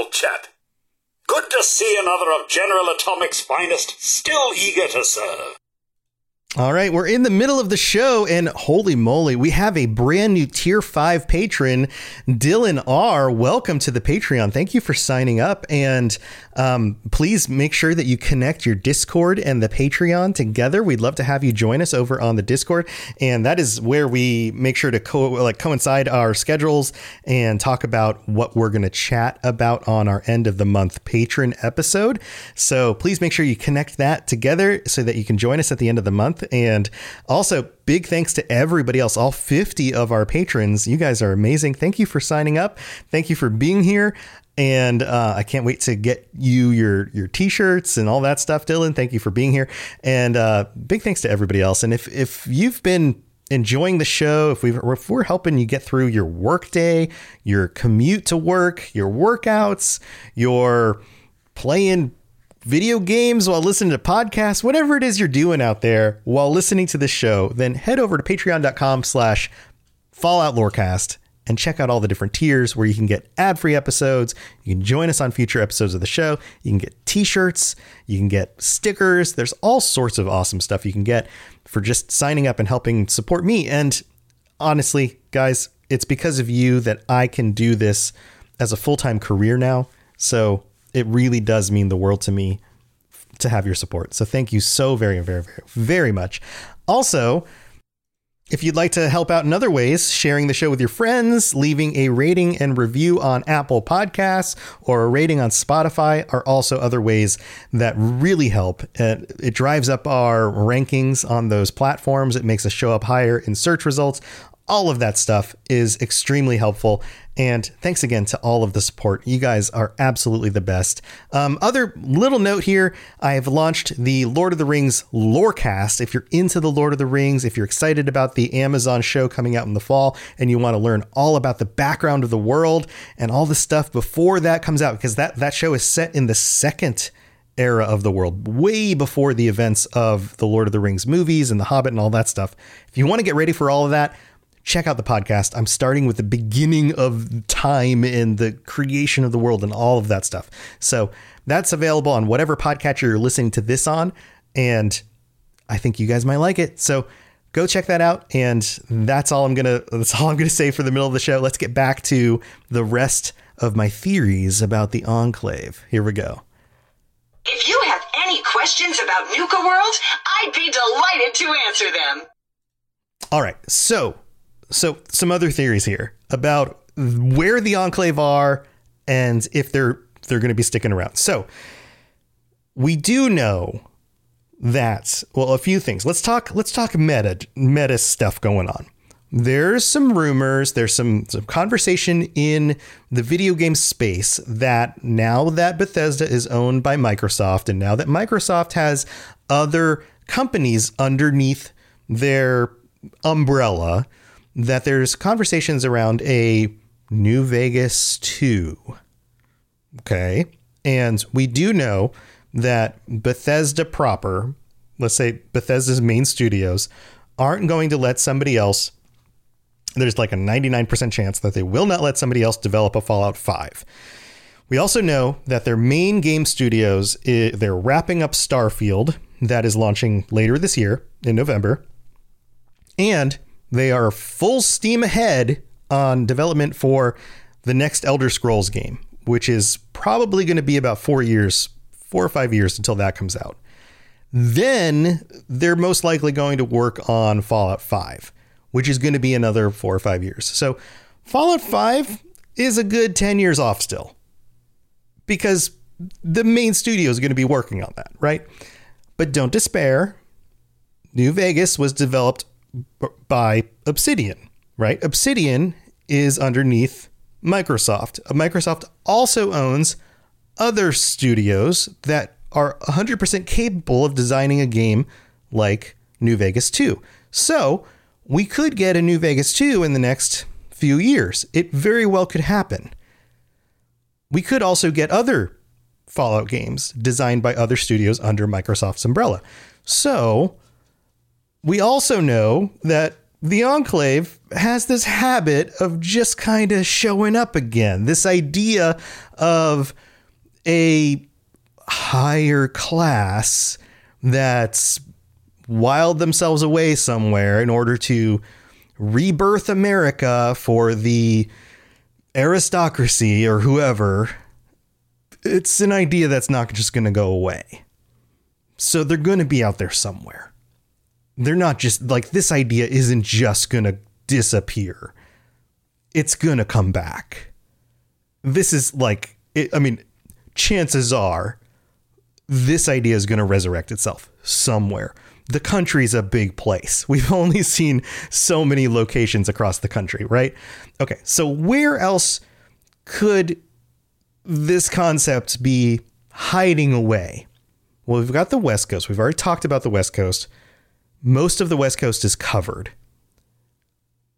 Old 0.00 0.12
chap. 0.12 0.46
Good 1.26 1.44
to 1.50 1.62
see 1.62 1.98
another 2.00 2.30
of 2.40 2.48
General 2.48 2.88
Atomics' 2.88 3.42
finest 3.42 4.02
still 4.02 4.54
eager 4.56 4.88
to 4.88 5.04
serve. 5.04 5.58
All 6.56 6.72
right, 6.72 6.90
we're 6.90 7.06
in 7.06 7.22
the 7.22 7.28
middle 7.28 7.60
of 7.60 7.68
the 7.68 7.76
show, 7.76 8.26
and 8.26 8.48
holy 8.48 8.96
moly, 8.96 9.36
we 9.36 9.50
have 9.50 9.76
a 9.76 9.84
brand 9.84 10.32
new 10.32 10.46
tier 10.46 10.80
five 10.80 11.28
patron, 11.28 11.86
Dylan 12.26 12.82
R. 12.86 13.30
Welcome 13.30 13.78
to 13.80 13.90
the 13.90 14.00
Patreon. 14.00 14.54
Thank 14.54 14.72
you 14.72 14.80
for 14.80 14.94
signing 14.94 15.38
up, 15.38 15.66
and 15.68 16.16
um, 16.56 16.96
please 17.10 17.48
make 17.48 17.72
sure 17.72 17.94
that 17.94 18.06
you 18.06 18.16
connect 18.16 18.66
your 18.66 18.74
Discord 18.74 19.38
and 19.38 19.62
the 19.62 19.68
Patreon 19.68 20.34
together. 20.34 20.82
We'd 20.82 21.00
love 21.00 21.14
to 21.16 21.22
have 21.22 21.44
you 21.44 21.52
join 21.52 21.80
us 21.80 21.94
over 21.94 22.20
on 22.20 22.36
the 22.36 22.42
Discord, 22.42 22.88
and 23.20 23.46
that 23.46 23.60
is 23.60 23.80
where 23.80 24.08
we 24.08 24.50
make 24.54 24.76
sure 24.76 24.90
to 24.90 25.00
co- 25.00 25.30
like 25.30 25.58
coincide 25.58 26.08
our 26.08 26.34
schedules 26.34 26.92
and 27.24 27.60
talk 27.60 27.84
about 27.84 28.28
what 28.28 28.56
we're 28.56 28.70
going 28.70 28.82
to 28.82 28.90
chat 28.90 29.38
about 29.44 29.86
on 29.86 30.08
our 30.08 30.22
end 30.26 30.46
of 30.46 30.58
the 30.58 30.64
month 30.64 31.04
patron 31.04 31.54
episode. 31.62 32.20
So 32.54 32.94
please 32.94 33.20
make 33.20 33.32
sure 33.32 33.44
you 33.44 33.56
connect 33.56 33.96
that 33.98 34.26
together 34.26 34.82
so 34.86 35.02
that 35.02 35.16
you 35.16 35.24
can 35.24 35.38
join 35.38 35.60
us 35.60 35.70
at 35.70 35.78
the 35.78 35.88
end 35.88 35.98
of 35.98 36.04
the 36.04 36.10
month. 36.10 36.44
And 36.52 36.90
also, 37.28 37.70
big 37.86 38.06
thanks 38.06 38.32
to 38.32 38.52
everybody 38.52 39.00
else, 39.00 39.16
all 39.16 39.32
50 39.32 39.92
of 39.94 40.12
our 40.12 40.24
patrons. 40.24 40.86
You 40.86 40.96
guys 40.96 41.20
are 41.22 41.32
amazing. 41.32 41.74
Thank 41.74 41.98
you 41.98 42.06
for 42.06 42.20
signing 42.20 42.56
up. 42.56 42.78
Thank 43.10 43.28
you 43.30 43.36
for 43.36 43.50
being 43.50 43.82
here. 43.82 44.14
And 44.58 45.02
uh, 45.02 45.34
I 45.36 45.42
can't 45.42 45.64
wait 45.64 45.80
to 45.82 45.94
get 45.94 46.28
you 46.36 46.70
your 46.70 47.08
your 47.10 47.28
t-shirts 47.28 47.96
and 47.96 48.08
all 48.08 48.20
that 48.22 48.40
stuff, 48.40 48.66
Dylan. 48.66 48.94
Thank 48.94 49.12
you 49.12 49.18
for 49.18 49.30
being 49.30 49.52
here, 49.52 49.68
and 50.02 50.36
uh, 50.36 50.66
big 50.86 51.02
thanks 51.02 51.22
to 51.22 51.30
everybody 51.30 51.62
else. 51.62 51.82
And 51.82 51.94
if 51.94 52.08
if 52.08 52.46
you've 52.46 52.82
been 52.82 53.22
enjoying 53.50 53.98
the 53.98 54.04
show, 54.04 54.50
if 54.50 54.62
we 54.62 54.76
if 54.76 55.08
we're 55.08 55.24
helping 55.24 55.58
you 55.58 55.66
get 55.66 55.82
through 55.82 56.06
your 56.08 56.24
workday, 56.24 57.08
your 57.42 57.68
commute 57.68 58.26
to 58.26 58.36
work, 58.36 58.94
your 58.94 59.10
workouts, 59.10 59.98
your 60.34 61.02
playing 61.54 62.12
video 62.62 63.00
games 63.00 63.48
while 63.48 63.60
listening 63.60 63.90
to 63.90 63.98
podcasts, 63.98 64.62
whatever 64.62 64.96
it 64.96 65.02
is 65.02 65.18
you're 65.18 65.28
doing 65.28 65.60
out 65.60 65.80
there 65.80 66.20
while 66.24 66.50
listening 66.50 66.86
to 66.86 66.98
this 66.98 67.10
show, 67.10 67.48
then 67.50 67.74
head 67.74 67.98
over 67.98 68.16
to 68.16 68.22
patreon.com 68.22 69.02
slash 69.02 69.50
Fallout 70.12 70.54
Lorecast 70.54 71.16
and 71.50 71.58
check 71.58 71.80
out 71.80 71.90
all 71.90 71.98
the 71.98 72.06
different 72.06 72.32
tiers 72.32 72.76
where 72.76 72.86
you 72.86 72.94
can 72.94 73.06
get 73.06 73.28
ad-free 73.36 73.74
episodes. 73.74 74.36
You 74.62 74.74
can 74.74 74.84
join 74.84 75.10
us 75.10 75.20
on 75.20 75.32
future 75.32 75.60
episodes 75.60 75.94
of 75.94 76.00
the 76.00 76.06
show. 76.06 76.38
You 76.62 76.70
can 76.70 76.78
get 76.78 76.94
t-shirts. 77.06 77.74
You 78.06 78.18
can 78.18 78.28
get 78.28 78.62
stickers. 78.62 79.32
There's 79.32 79.52
all 79.54 79.80
sorts 79.80 80.16
of 80.16 80.28
awesome 80.28 80.60
stuff 80.60 80.86
you 80.86 80.92
can 80.92 81.02
get 81.02 81.26
for 81.64 81.80
just 81.80 82.12
signing 82.12 82.46
up 82.46 82.60
and 82.60 82.68
helping 82.68 83.08
support 83.08 83.44
me. 83.44 83.66
And 83.68 84.00
honestly, 84.60 85.18
guys, 85.32 85.70
it's 85.88 86.04
because 86.04 86.38
of 86.38 86.48
you 86.48 86.78
that 86.80 87.02
I 87.08 87.26
can 87.26 87.50
do 87.50 87.74
this 87.74 88.12
as 88.60 88.72
a 88.72 88.76
full-time 88.76 89.18
career 89.18 89.58
now. 89.58 89.88
So 90.16 90.62
it 90.94 91.04
really 91.06 91.40
does 91.40 91.72
mean 91.72 91.88
the 91.88 91.96
world 91.96 92.20
to 92.22 92.32
me 92.32 92.60
to 93.40 93.48
have 93.48 93.66
your 93.66 93.74
support. 93.74 94.14
So 94.14 94.24
thank 94.24 94.52
you 94.52 94.60
so 94.60 94.94
very, 94.94 95.18
very, 95.18 95.42
very, 95.42 95.62
very 95.66 96.12
much. 96.12 96.40
Also, 96.86 97.44
if 98.50 98.64
you'd 98.64 98.76
like 98.76 98.92
to 98.92 99.08
help 99.08 99.30
out 99.30 99.44
in 99.44 99.52
other 99.52 99.70
ways, 99.70 100.10
sharing 100.10 100.46
the 100.46 100.54
show 100.54 100.70
with 100.70 100.80
your 100.80 100.88
friends, 100.88 101.54
leaving 101.54 101.96
a 101.96 102.08
rating 102.08 102.58
and 102.58 102.76
review 102.76 103.20
on 103.20 103.44
Apple 103.46 103.80
Podcasts 103.80 104.56
or 104.82 105.04
a 105.04 105.08
rating 105.08 105.40
on 105.40 105.50
Spotify 105.50 106.30
are 106.32 106.42
also 106.44 106.78
other 106.78 107.00
ways 107.00 107.38
that 107.72 107.94
really 107.96 108.48
help. 108.48 108.82
It 108.94 109.54
drives 109.54 109.88
up 109.88 110.06
our 110.06 110.50
rankings 110.50 111.28
on 111.28 111.48
those 111.48 111.70
platforms. 111.70 112.36
It 112.36 112.44
makes 112.44 112.66
us 112.66 112.72
show 112.72 112.92
up 112.92 113.04
higher 113.04 113.38
in 113.38 113.54
search 113.54 113.86
results. 113.86 114.20
All 114.70 114.88
of 114.88 115.00
that 115.00 115.18
stuff 115.18 115.56
is 115.68 116.00
extremely 116.00 116.56
helpful. 116.56 117.02
And 117.36 117.66
thanks 117.80 118.04
again 118.04 118.24
to 118.26 118.38
all 118.38 118.62
of 118.62 118.72
the 118.72 118.80
support. 118.80 119.26
You 119.26 119.38
guys 119.38 119.68
are 119.70 119.94
absolutely 119.98 120.48
the 120.50 120.60
best. 120.60 121.02
Um, 121.32 121.58
other 121.60 121.92
little 121.96 122.38
note 122.38 122.64
here 122.64 122.94
I 123.18 123.32
have 123.32 123.48
launched 123.48 123.96
the 123.96 124.26
Lord 124.26 124.52
of 124.52 124.58
the 124.58 124.64
Rings 124.64 125.04
Lorecast. 125.12 126.00
If 126.00 126.14
you're 126.14 126.26
into 126.30 126.60
the 126.60 126.70
Lord 126.70 126.92
of 126.92 126.98
the 126.98 127.06
Rings, 127.06 127.44
if 127.44 127.56
you're 127.56 127.66
excited 127.66 128.08
about 128.08 128.36
the 128.36 128.54
Amazon 128.54 129.02
show 129.02 129.28
coming 129.28 129.56
out 129.56 129.66
in 129.66 129.74
the 129.74 129.80
fall, 129.80 130.16
and 130.38 130.50
you 130.50 130.58
want 130.58 130.74
to 130.74 130.78
learn 130.78 131.02
all 131.14 131.34
about 131.34 131.58
the 131.58 131.64
background 131.64 132.22
of 132.22 132.30
the 132.30 132.38
world 132.38 132.86
and 133.18 133.30
all 133.30 133.46
the 133.46 133.56
stuff 133.56 133.90
before 133.90 134.38
that 134.38 134.62
comes 134.62 134.80
out, 134.80 134.92
because 134.96 135.16
that, 135.16 135.34
that 135.36 135.52
show 135.52 135.74
is 135.74 135.82
set 135.82 136.14
in 136.14 136.26
the 136.26 136.34
second 136.34 137.10
era 137.58 137.84
of 137.84 138.02
the 138.02 138.12
world, 138.12 138.48
way 138.48 138.94
before 138.94 139.34
the 139.34 139.48
events 139.48 139.86
of 139.86 140.36
the 140.38 140.46
Lord 140.46 140.68
of 140.68 140.72
the 140.72 140.80
Rings 140.80 141.06
movies 141.06 141.50
and 141.50 141.58
the 141.58 141.64
Hobbit 141.64 141.92
and 141.92 142.00
all 142.00 142.10
that 142.10 142.28
stuff. 142.28 142.54
If 142.88 142.96
you 142.96 143.06
want 143.06 143.18
to 143.18 143.24
get 143.24 143.34
ready 143.34 143.52
for 143.52 143.70
all 143.70 143.84
of 143.84 143.90
that, 143.90 144.16
check 144.62 144.86
out 144.86 144.96
the 144.96 145.02
podcast. 145.02 145.56
I'm 145.56 145.66
starting 145.66 146.06
with 146.06 146.16
the 146.16 146.22
beginning 146.22 146.94
of 146.94 147.46
time 147.46 148.04
and 148.04 148.38
the 148.38 148.52
creation 148.52 149.24
of 149.24 149.32
the 149.32 149.38
world 149.38 149.64
and 149.64 149.72
all 149.72 149.98
of 149.98 150.08
that 150.08 150.24
stuff. 150.24 150.50
So 150.78 151.10
that's 151.46 151.72
available 151.72 152.12
on 152.12 152.26
whatever 152.26 152.56
podcatcher 152.56 153.02
you're 153.02 153.18
listening 153.18 153.50
to 153.52 153.60
this 153.60 153.86
on. 153.86 154.12
And 154.54 155.00
I 155.68 155.78
think 155.78 155.98
you 155.98 156.06
guys 156.06 156.24
might 156.24 156.36
like 156.36 156.58
it. 156.58 156.78
So 156.78 157.06
go 157.52 157.66
check 157.66 157.86
that 157.86 158.00
out. 158.00 158.26
And 158.34 158.62
that's 158.88 159.32
all 159.32 159.46
I'm 159.46 159.54
gonna 159.54 159.82
that's 159.92 160.14
all 160.14 160.28
I'm 160.28 160.36
gonna 160.36 160.50
say 160.50 160.70
for 160.70 160.82
the 160.82 160.90
middle 160.90 161.06
of 161.06 161.12
the 161.12 161.20
show. 161.20 161.38
Let's 161.40 161.58
get 161.58 161.74
back 161.74 162.02
to 162.02 162.40
the 162.70 162.84
rest 162.84 163.32
of 163.58 163.76
my 163.76 163.88
theories 163.88 164.62
about 164.62 164.90
the 164.90 165.04
Enclave. 165.04 165.84
Here 165.90 166.02
we 166.02 166.12
go. 166.12 166.42
If 167.46 167.68
you 167.68 167.80
have 167.86 168.02
any 168.26 168.42
questions 168.42 168.98
about 169.02 169.28
Nuka 169.36 169.56
World, 169.60 169.94
I'd 170.26 170.52
be 170.54 170.70
delighted 170.70 171.34
to 171.34 171.54
answer 171.66 171.90
them. 171.90 172.22
All 173.32 173.42
right. 173.42 173.56
So 173.68 174.16
so 174.70 174.98
some 175.08 175.30
other 175.30 175.50
theories 175.50 175.84
here 175.84 176.14
about 176.30 176.82
where 176.96 177.60
the 177.60 177.74
enclave 177.74 178.18
are 178.18 178.66
and 179.06 179.46
if 179.52 179.72
they're 179.72 180.00
they're 180.28 180.38
going 180.38 180.50
to 180.50 180.54
be 180.54 180.62
sticking 180.62 180.92
around. 180.92 181.16
So 181.16 181.46
we 182.74 182.96
do 182.96 183.28
know 183.28 183.80
that 184.60 185.24
well 185.34 185.52
a 185.52 185.58
few 185.58 185.80
things. 185.80 186.04
Let's 186.06 186.22
talk 186.22 186.54
let's 186.54 186.72
talk 186.72 186.96
meta 186.96 187.46
meta 187.56 187.98
stuff 187.98 188.40
going 188.40 188.68
on. 188.68 188.86
There's 189.32 189.84
some 189.84 190.18
rumors, 190.18 190.72
there's 190.72 190.92
some, 190.92 191.24
some 191.28 191.42
conversation 191.42 192.24
in 192.34 192.76
the 193.12 193.22
video 193.22 193.54
game 193.54 193.76
space 193.76 194.38
that 194.46 195.04
now 195.04 195.50
that 195.50 195.78
Bethesda 195.78 196.28
is 196.28 196.48
owned 196.48 196.82
by 196.82 196.96
Microsoft 196.96 197.68
and 197.68 197.78
now 197.78 197.94
that 197.94 198.08
Microsoft 198.08 198.72
has 198.72 199.06
other 199.48 200.04
companies 200.26 200.90
underneath 200.98 201.70
their 202.08 202.72
umbrella, 203.22 204.04
that 204.54 204.84
there's 204.84 205.16
conversations 205.16 205.84
around 205.84 206.22
a 206.22 206.68
New 207.10 207.44
Vegas 207.44 208.18
2. 208.18 208.76
Okay. 210.00 210.46
And 210.84 211.24
we 211.32 211.46
do 211.46 211.72
know 211.72 212.12
that 212.54 212.98
Bethesda 213.08 213.84
proper, 213.84 214.54
let's 214.98 215.16
say 215.16 215.40
Bethesda's 215.52 216.00
main 216.00 216.24
studios, 216.24 216.88
aren't 217.38 217.68
going 217.68 217.90
to 217.90 217.96
let 217.96 218.18
somebody 218.18 218.56
else. 218.56 218.92
There's 219.94 220.18
like 220.18 220.32
a 220.32 220.36
99% 220.36 221.12
chance 221.12 221.38
that 221.40 221.54
they 221.54 221.62
will 221.62 221.86
not 221.86 222.00
let 222.00 222.18
somebody 222.18 222.42
else 222.42 222.56
develop 222.56 222.94
a 222.94 223.00
Fallout 223.00 223.36
5. 223.36 223.84
We 224.68 224.78
also 224.78 225.00
know 225.00 225.38
that 225.46 225.64
their 225.64 225.76
main 225.76 226.20
game 226.20 226.44
studios, 226.44 227.16
eh, 227.26 227.50
they're 227.52 227.76
wrapping 227.76 228.22
up 228.22 228.32
Starfield, 228.32 229.16
that 229.42 229.64
is 229.64 229.74
launching 229.74 230.26
later 230.30 230.58
this 230.58 230.76
year 230.76 231.02
in 231.24 231.34
November. 231.34 231.84
And 232.98 233.38
they 233.70 233.92
are 233.92 234.10
full 234.10 234.60
steam 234.60 235.02
ahead 235.02 235.62
on 235.90 236.26
development 236.26 236.76
for 236.76 237.16
the 237.62 237.74
next 237.74 238.04
Elder 238.04 238.30
Scrolls 238.30 238.70
game, 238.70 238.98
which 239.24 239.48
is 239.48 239.78
probably 239.92 240.44
going 240.44 240.56
to 240.56 240.62
be 240.62 240.76
about 240.76 240.98
four 240.98 241.22
years, 241.22 241.68
four 241.92 242.24
or 242.24 242.28
five 242.28 242.52
years 242.52 242.78
until 242.78 242.94
that 242.96 243.16
comes 243.16 243.36
out. 243.36 243.56
Then 244.32 245.26
they're 245.48 245.76
most 245.76 246.04
likely 246.04 246.32
going 246.32 246.58
to 246.58 246.64
work 246.64 247.08
on 247.08 247.42
Fallout 247.42 247.80
5, 247.80 248.32
which 248.70 248.88
is 248.88 248.98
going 248.98 249.14
to 249.14 249.18
be 249.18 249.34
another 249.34 249.70
four 249.70 249.94
or 249.94 249.98
five 249.98 250.22
years. 250.22 250.46
So 250.46 250.78
Fallout 251.24 251.60
5 251.60 252.22
is 252.56 252.78
a 252.78 252.84
good 252.84 253.16
10 253.16 253.38
years 253.38 253.58
off 253.58 253.80
still 253.80 254.16
because 255.26 255.72
the 256.22 256.44
main 256.44 256.74
studio 256.74 257.10
is 257.10 257.20
going 257.20 257.30
to 257.30 257.34
be 257.34 257.44
working 257.44 257.82
on 257.82 257.92
that, 257.96 258.12
right? 258.20 258.46
But 259.16 259.32
don't 259.32 259.52
despair. 259.52 260.16
New 261.12 261.32
Vegas 261.32 261.78
was 261.78 261.92
developed 261.92 262.44
by 263.28 263.64
Obsidian, 263.86 264.48
right? 264.76 265.02
Obsidian 265.02 265.74
is 266.08 266.38
underneath 266.38 267.08
Microsoft. 267.42 268.20
Uh, 268.26 268.34
Microsoft 268.34 268.84
also 269.04 269.52
owns 269.52 269.96
other 270.58 270.92
studios 270.92 271.88
that 272.02 272.36
are 272.52 272.76
100% 272.82 273.46
capable 273.46 274.04
of 274.04 274.14
designing 274.14 274.60
a 274.60 274.66
game 274.66 275.06
like 275.50 275.96
New 276.20 276.36
Vegas 276.36 276.70
2. 276.70 277.00
So, 277.30 277.86
we 278.24 278.44
could 278.44 278.76
get 278.76 278.96
a 278.96 279.02
New 279.02 279.18
Vegas 279.18 279.52
2 279.52 279.82
in 279.82 279.92
the 279.92 279.98
next 279.98 280.44
few 280.70 280.98
years. 280.98 281.46
It 281.52 281.72
very 281.72 282.06
well 282.06 282.26
could 282.26 282.42
happen. 282.42 282.92
We 284.30 284.42
could 284.42 284.62
also 284.62 284.90
get 284.90 285.10
other 285.10 285.56
Fallout 286.06 286.48
games 286.48 286.90
designed 286.92 287.42
by 287.42 287.54
other 287.54 287.76
studios 287.76 288.18
under 288.18 288.48
Microsoft's 288.48 289.04
umbrella. 289.04 289.40
So, 289.84 290.56
we 291.62 291.80
also 291.80 292.20
know 292.20 292.70
that 292.82 293.16
the 293.42 293.64
Enclave 293.64 294.38
has 294.52 294.86
this 294.86 295.04
habit 295.04 295.72
of 295.80 296.00
just 296.00 296.36
kind 296.36 296.72
of 296.72 296.86
showing 296.86 297.36
up 297.36 297.56
again. 297.56 298.04
This 298.04 298.26
idea 298.26 298.98
of 299.38 299.94
a 300.66 301.26
higher 301.88 302.68
class 302.68 303.78
that's 304.22 305.00
wiled 305.66 306.18
themselves 306.18 306.62
away 306.62 306.94
somewhere 306.94 307.62
in 307.62 307.70
order 307.70 307.96
to 307.96 308.40
rebirth 308.98 309.68
America 309.68 310.54
for 310.54 310.94
the 310.94 311.48
aristocracy 312.34 313.46
or 313.46 313.60
whoever, 313.60 314.30
it's 315.42 315.80
an 315.80 315.92
idea 315.92 316.28
that's 316.28 316.50
not 316.50 316.72
just 316.72 316.92
going 316.92 317.04
to 317.04 317.10
go 317.10 317.28
away. 317.28 317.84
So 318.76 319.04
they're 319.04 319.16
going 319.16 319.38
to 319.38 319.44
be 319.44 319.64
out 319.64 319.78
there 319.78 319.90
somewhere. 319.90 320.49
They're 321.36 321.54
not 321.54 321.78
just 321.78 322.02
like 322.02 322.30
this 322.30 322.52
idea 322.52 322.86
isn't 322.86 323.22
just 323.22 323.70
going 323.70 323.84
to 323.84 323.98
disappear. 324.26 325.14
It's 326.14 326.34
going 326.34 326.58
to 326.58 326.64
come 326.64 326.92
back. 326.92 327.52
This 328.42 328.72
is 328.72 328.94
like, 328.94 329.36
it, 329.54 329.74
I 329.74 329.78
mean, 329.78 330.02
chances 330.54 331.12
are 331.12 331.58
this 332.48 332.88
idea 332.88 333.14
is 333.14 333.26
going 333.26 333.38
to 333.38 333.44
resurrect 333.44 333.92
itself 333.92 334.28
somewhere. 334.42 335.14
The 335.48 335.60
country's 335.60 336.14
a 336.14 336.22
big 336.22 336.56
place. 336.56 337.06
We've 337.08 337.32
only 337.32 337.62
seen 337.62 338.02
so 338.28 338.64
many 338.64 338.88
locations 338.88 339.48
across 339.48 339.78
the 339.78 339.88
country, 339.88 340.24
right? 340.24 340.54
Okay, 341.00 341.18
so 341.22 341.48
where 341.48 341.98
else 341.98 342.40
could 343.04 343.60
this 344.44 344.88
concept 344.88 345.62
be 345.62 346.00
hiding 346.32 346.92
away? 346.92 347.46
Well, 348.06 348.20
we've 348.20 348.32
got 348.32 348.50
the 348.50 348.58
West 348.58 348.88
Coast. 348.88 349.08
We've 349.08 349.20
already 349.20 349.36
talked 349.36 349.64
about 349.64 349.82
the 349.82 349.90
West 349.90 350.12
Coast. 350.12 350.48
Most 351.22 351.60
of 351.60 351.68
the 351.68 351.76
West 351.76 351.98
Coast 351.98 352.24
is 352.24 352.34
covered. 352.34 352.92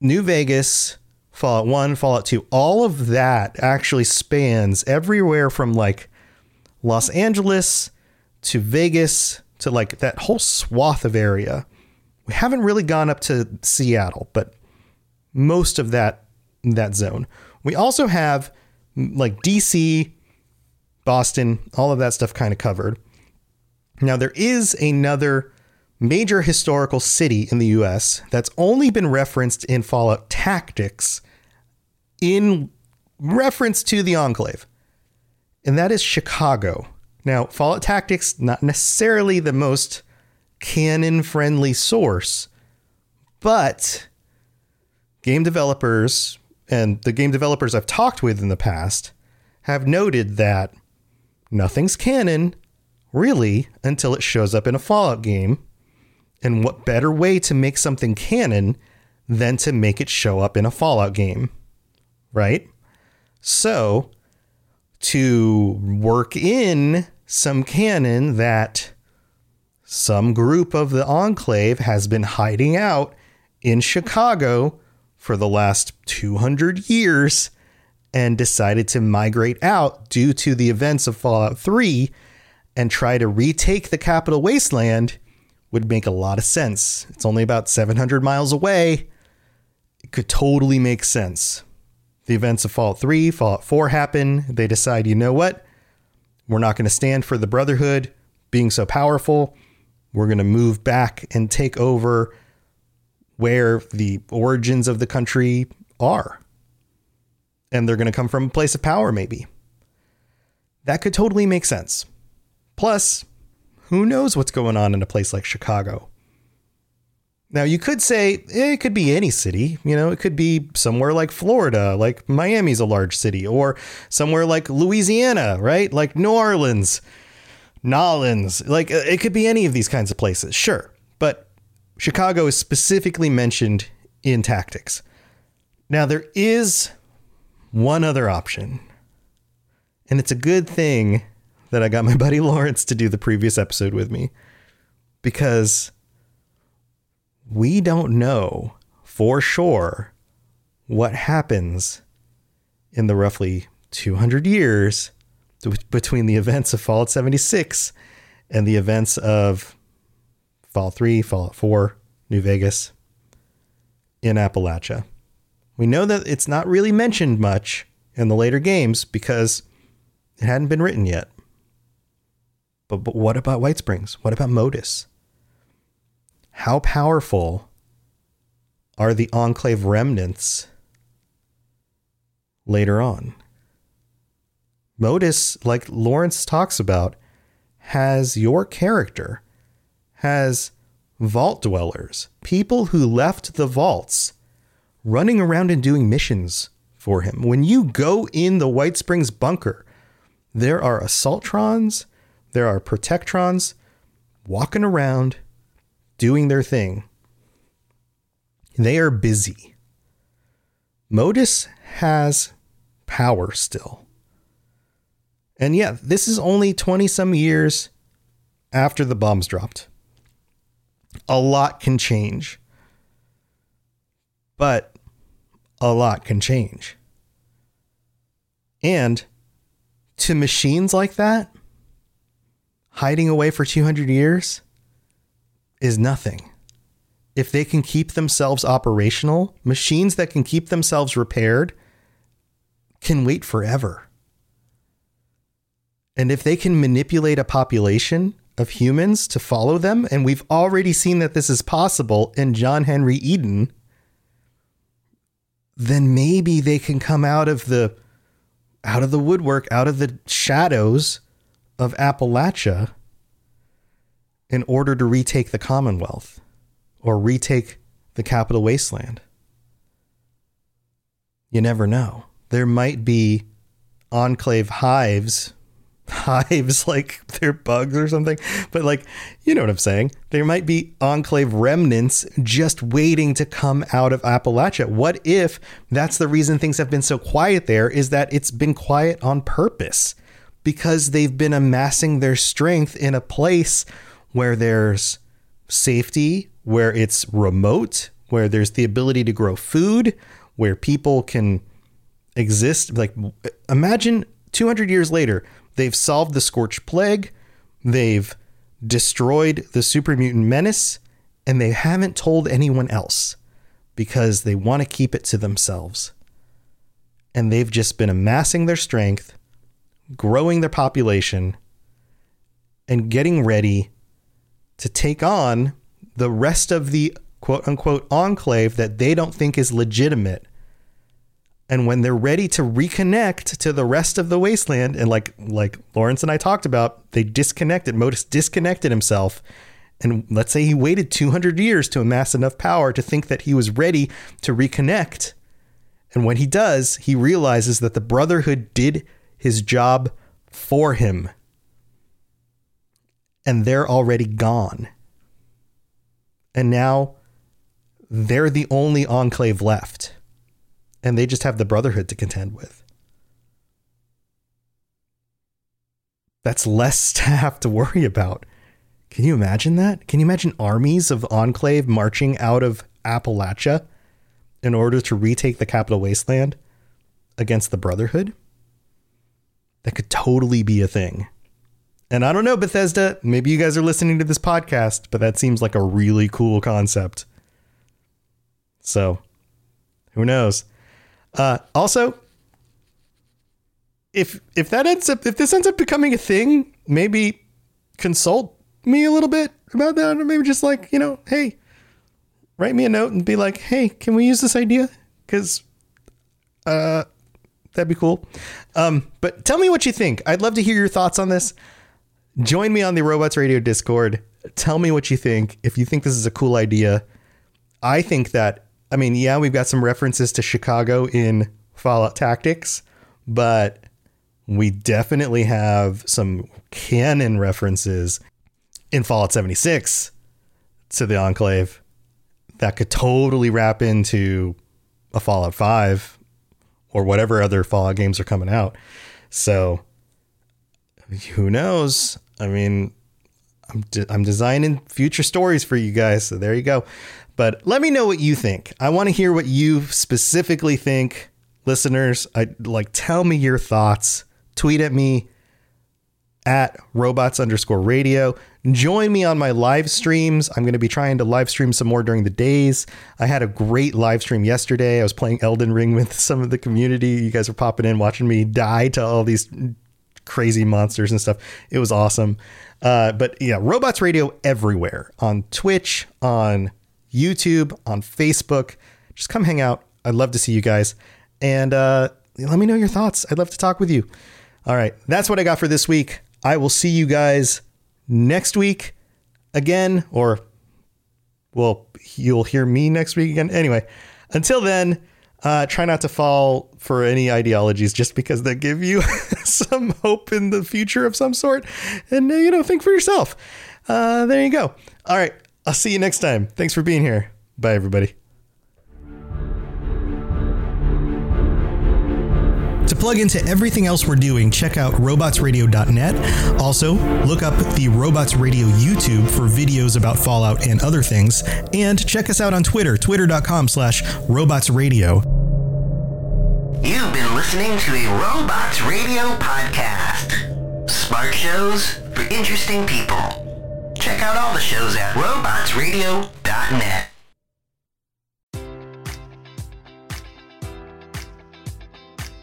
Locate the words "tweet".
454.55-454.81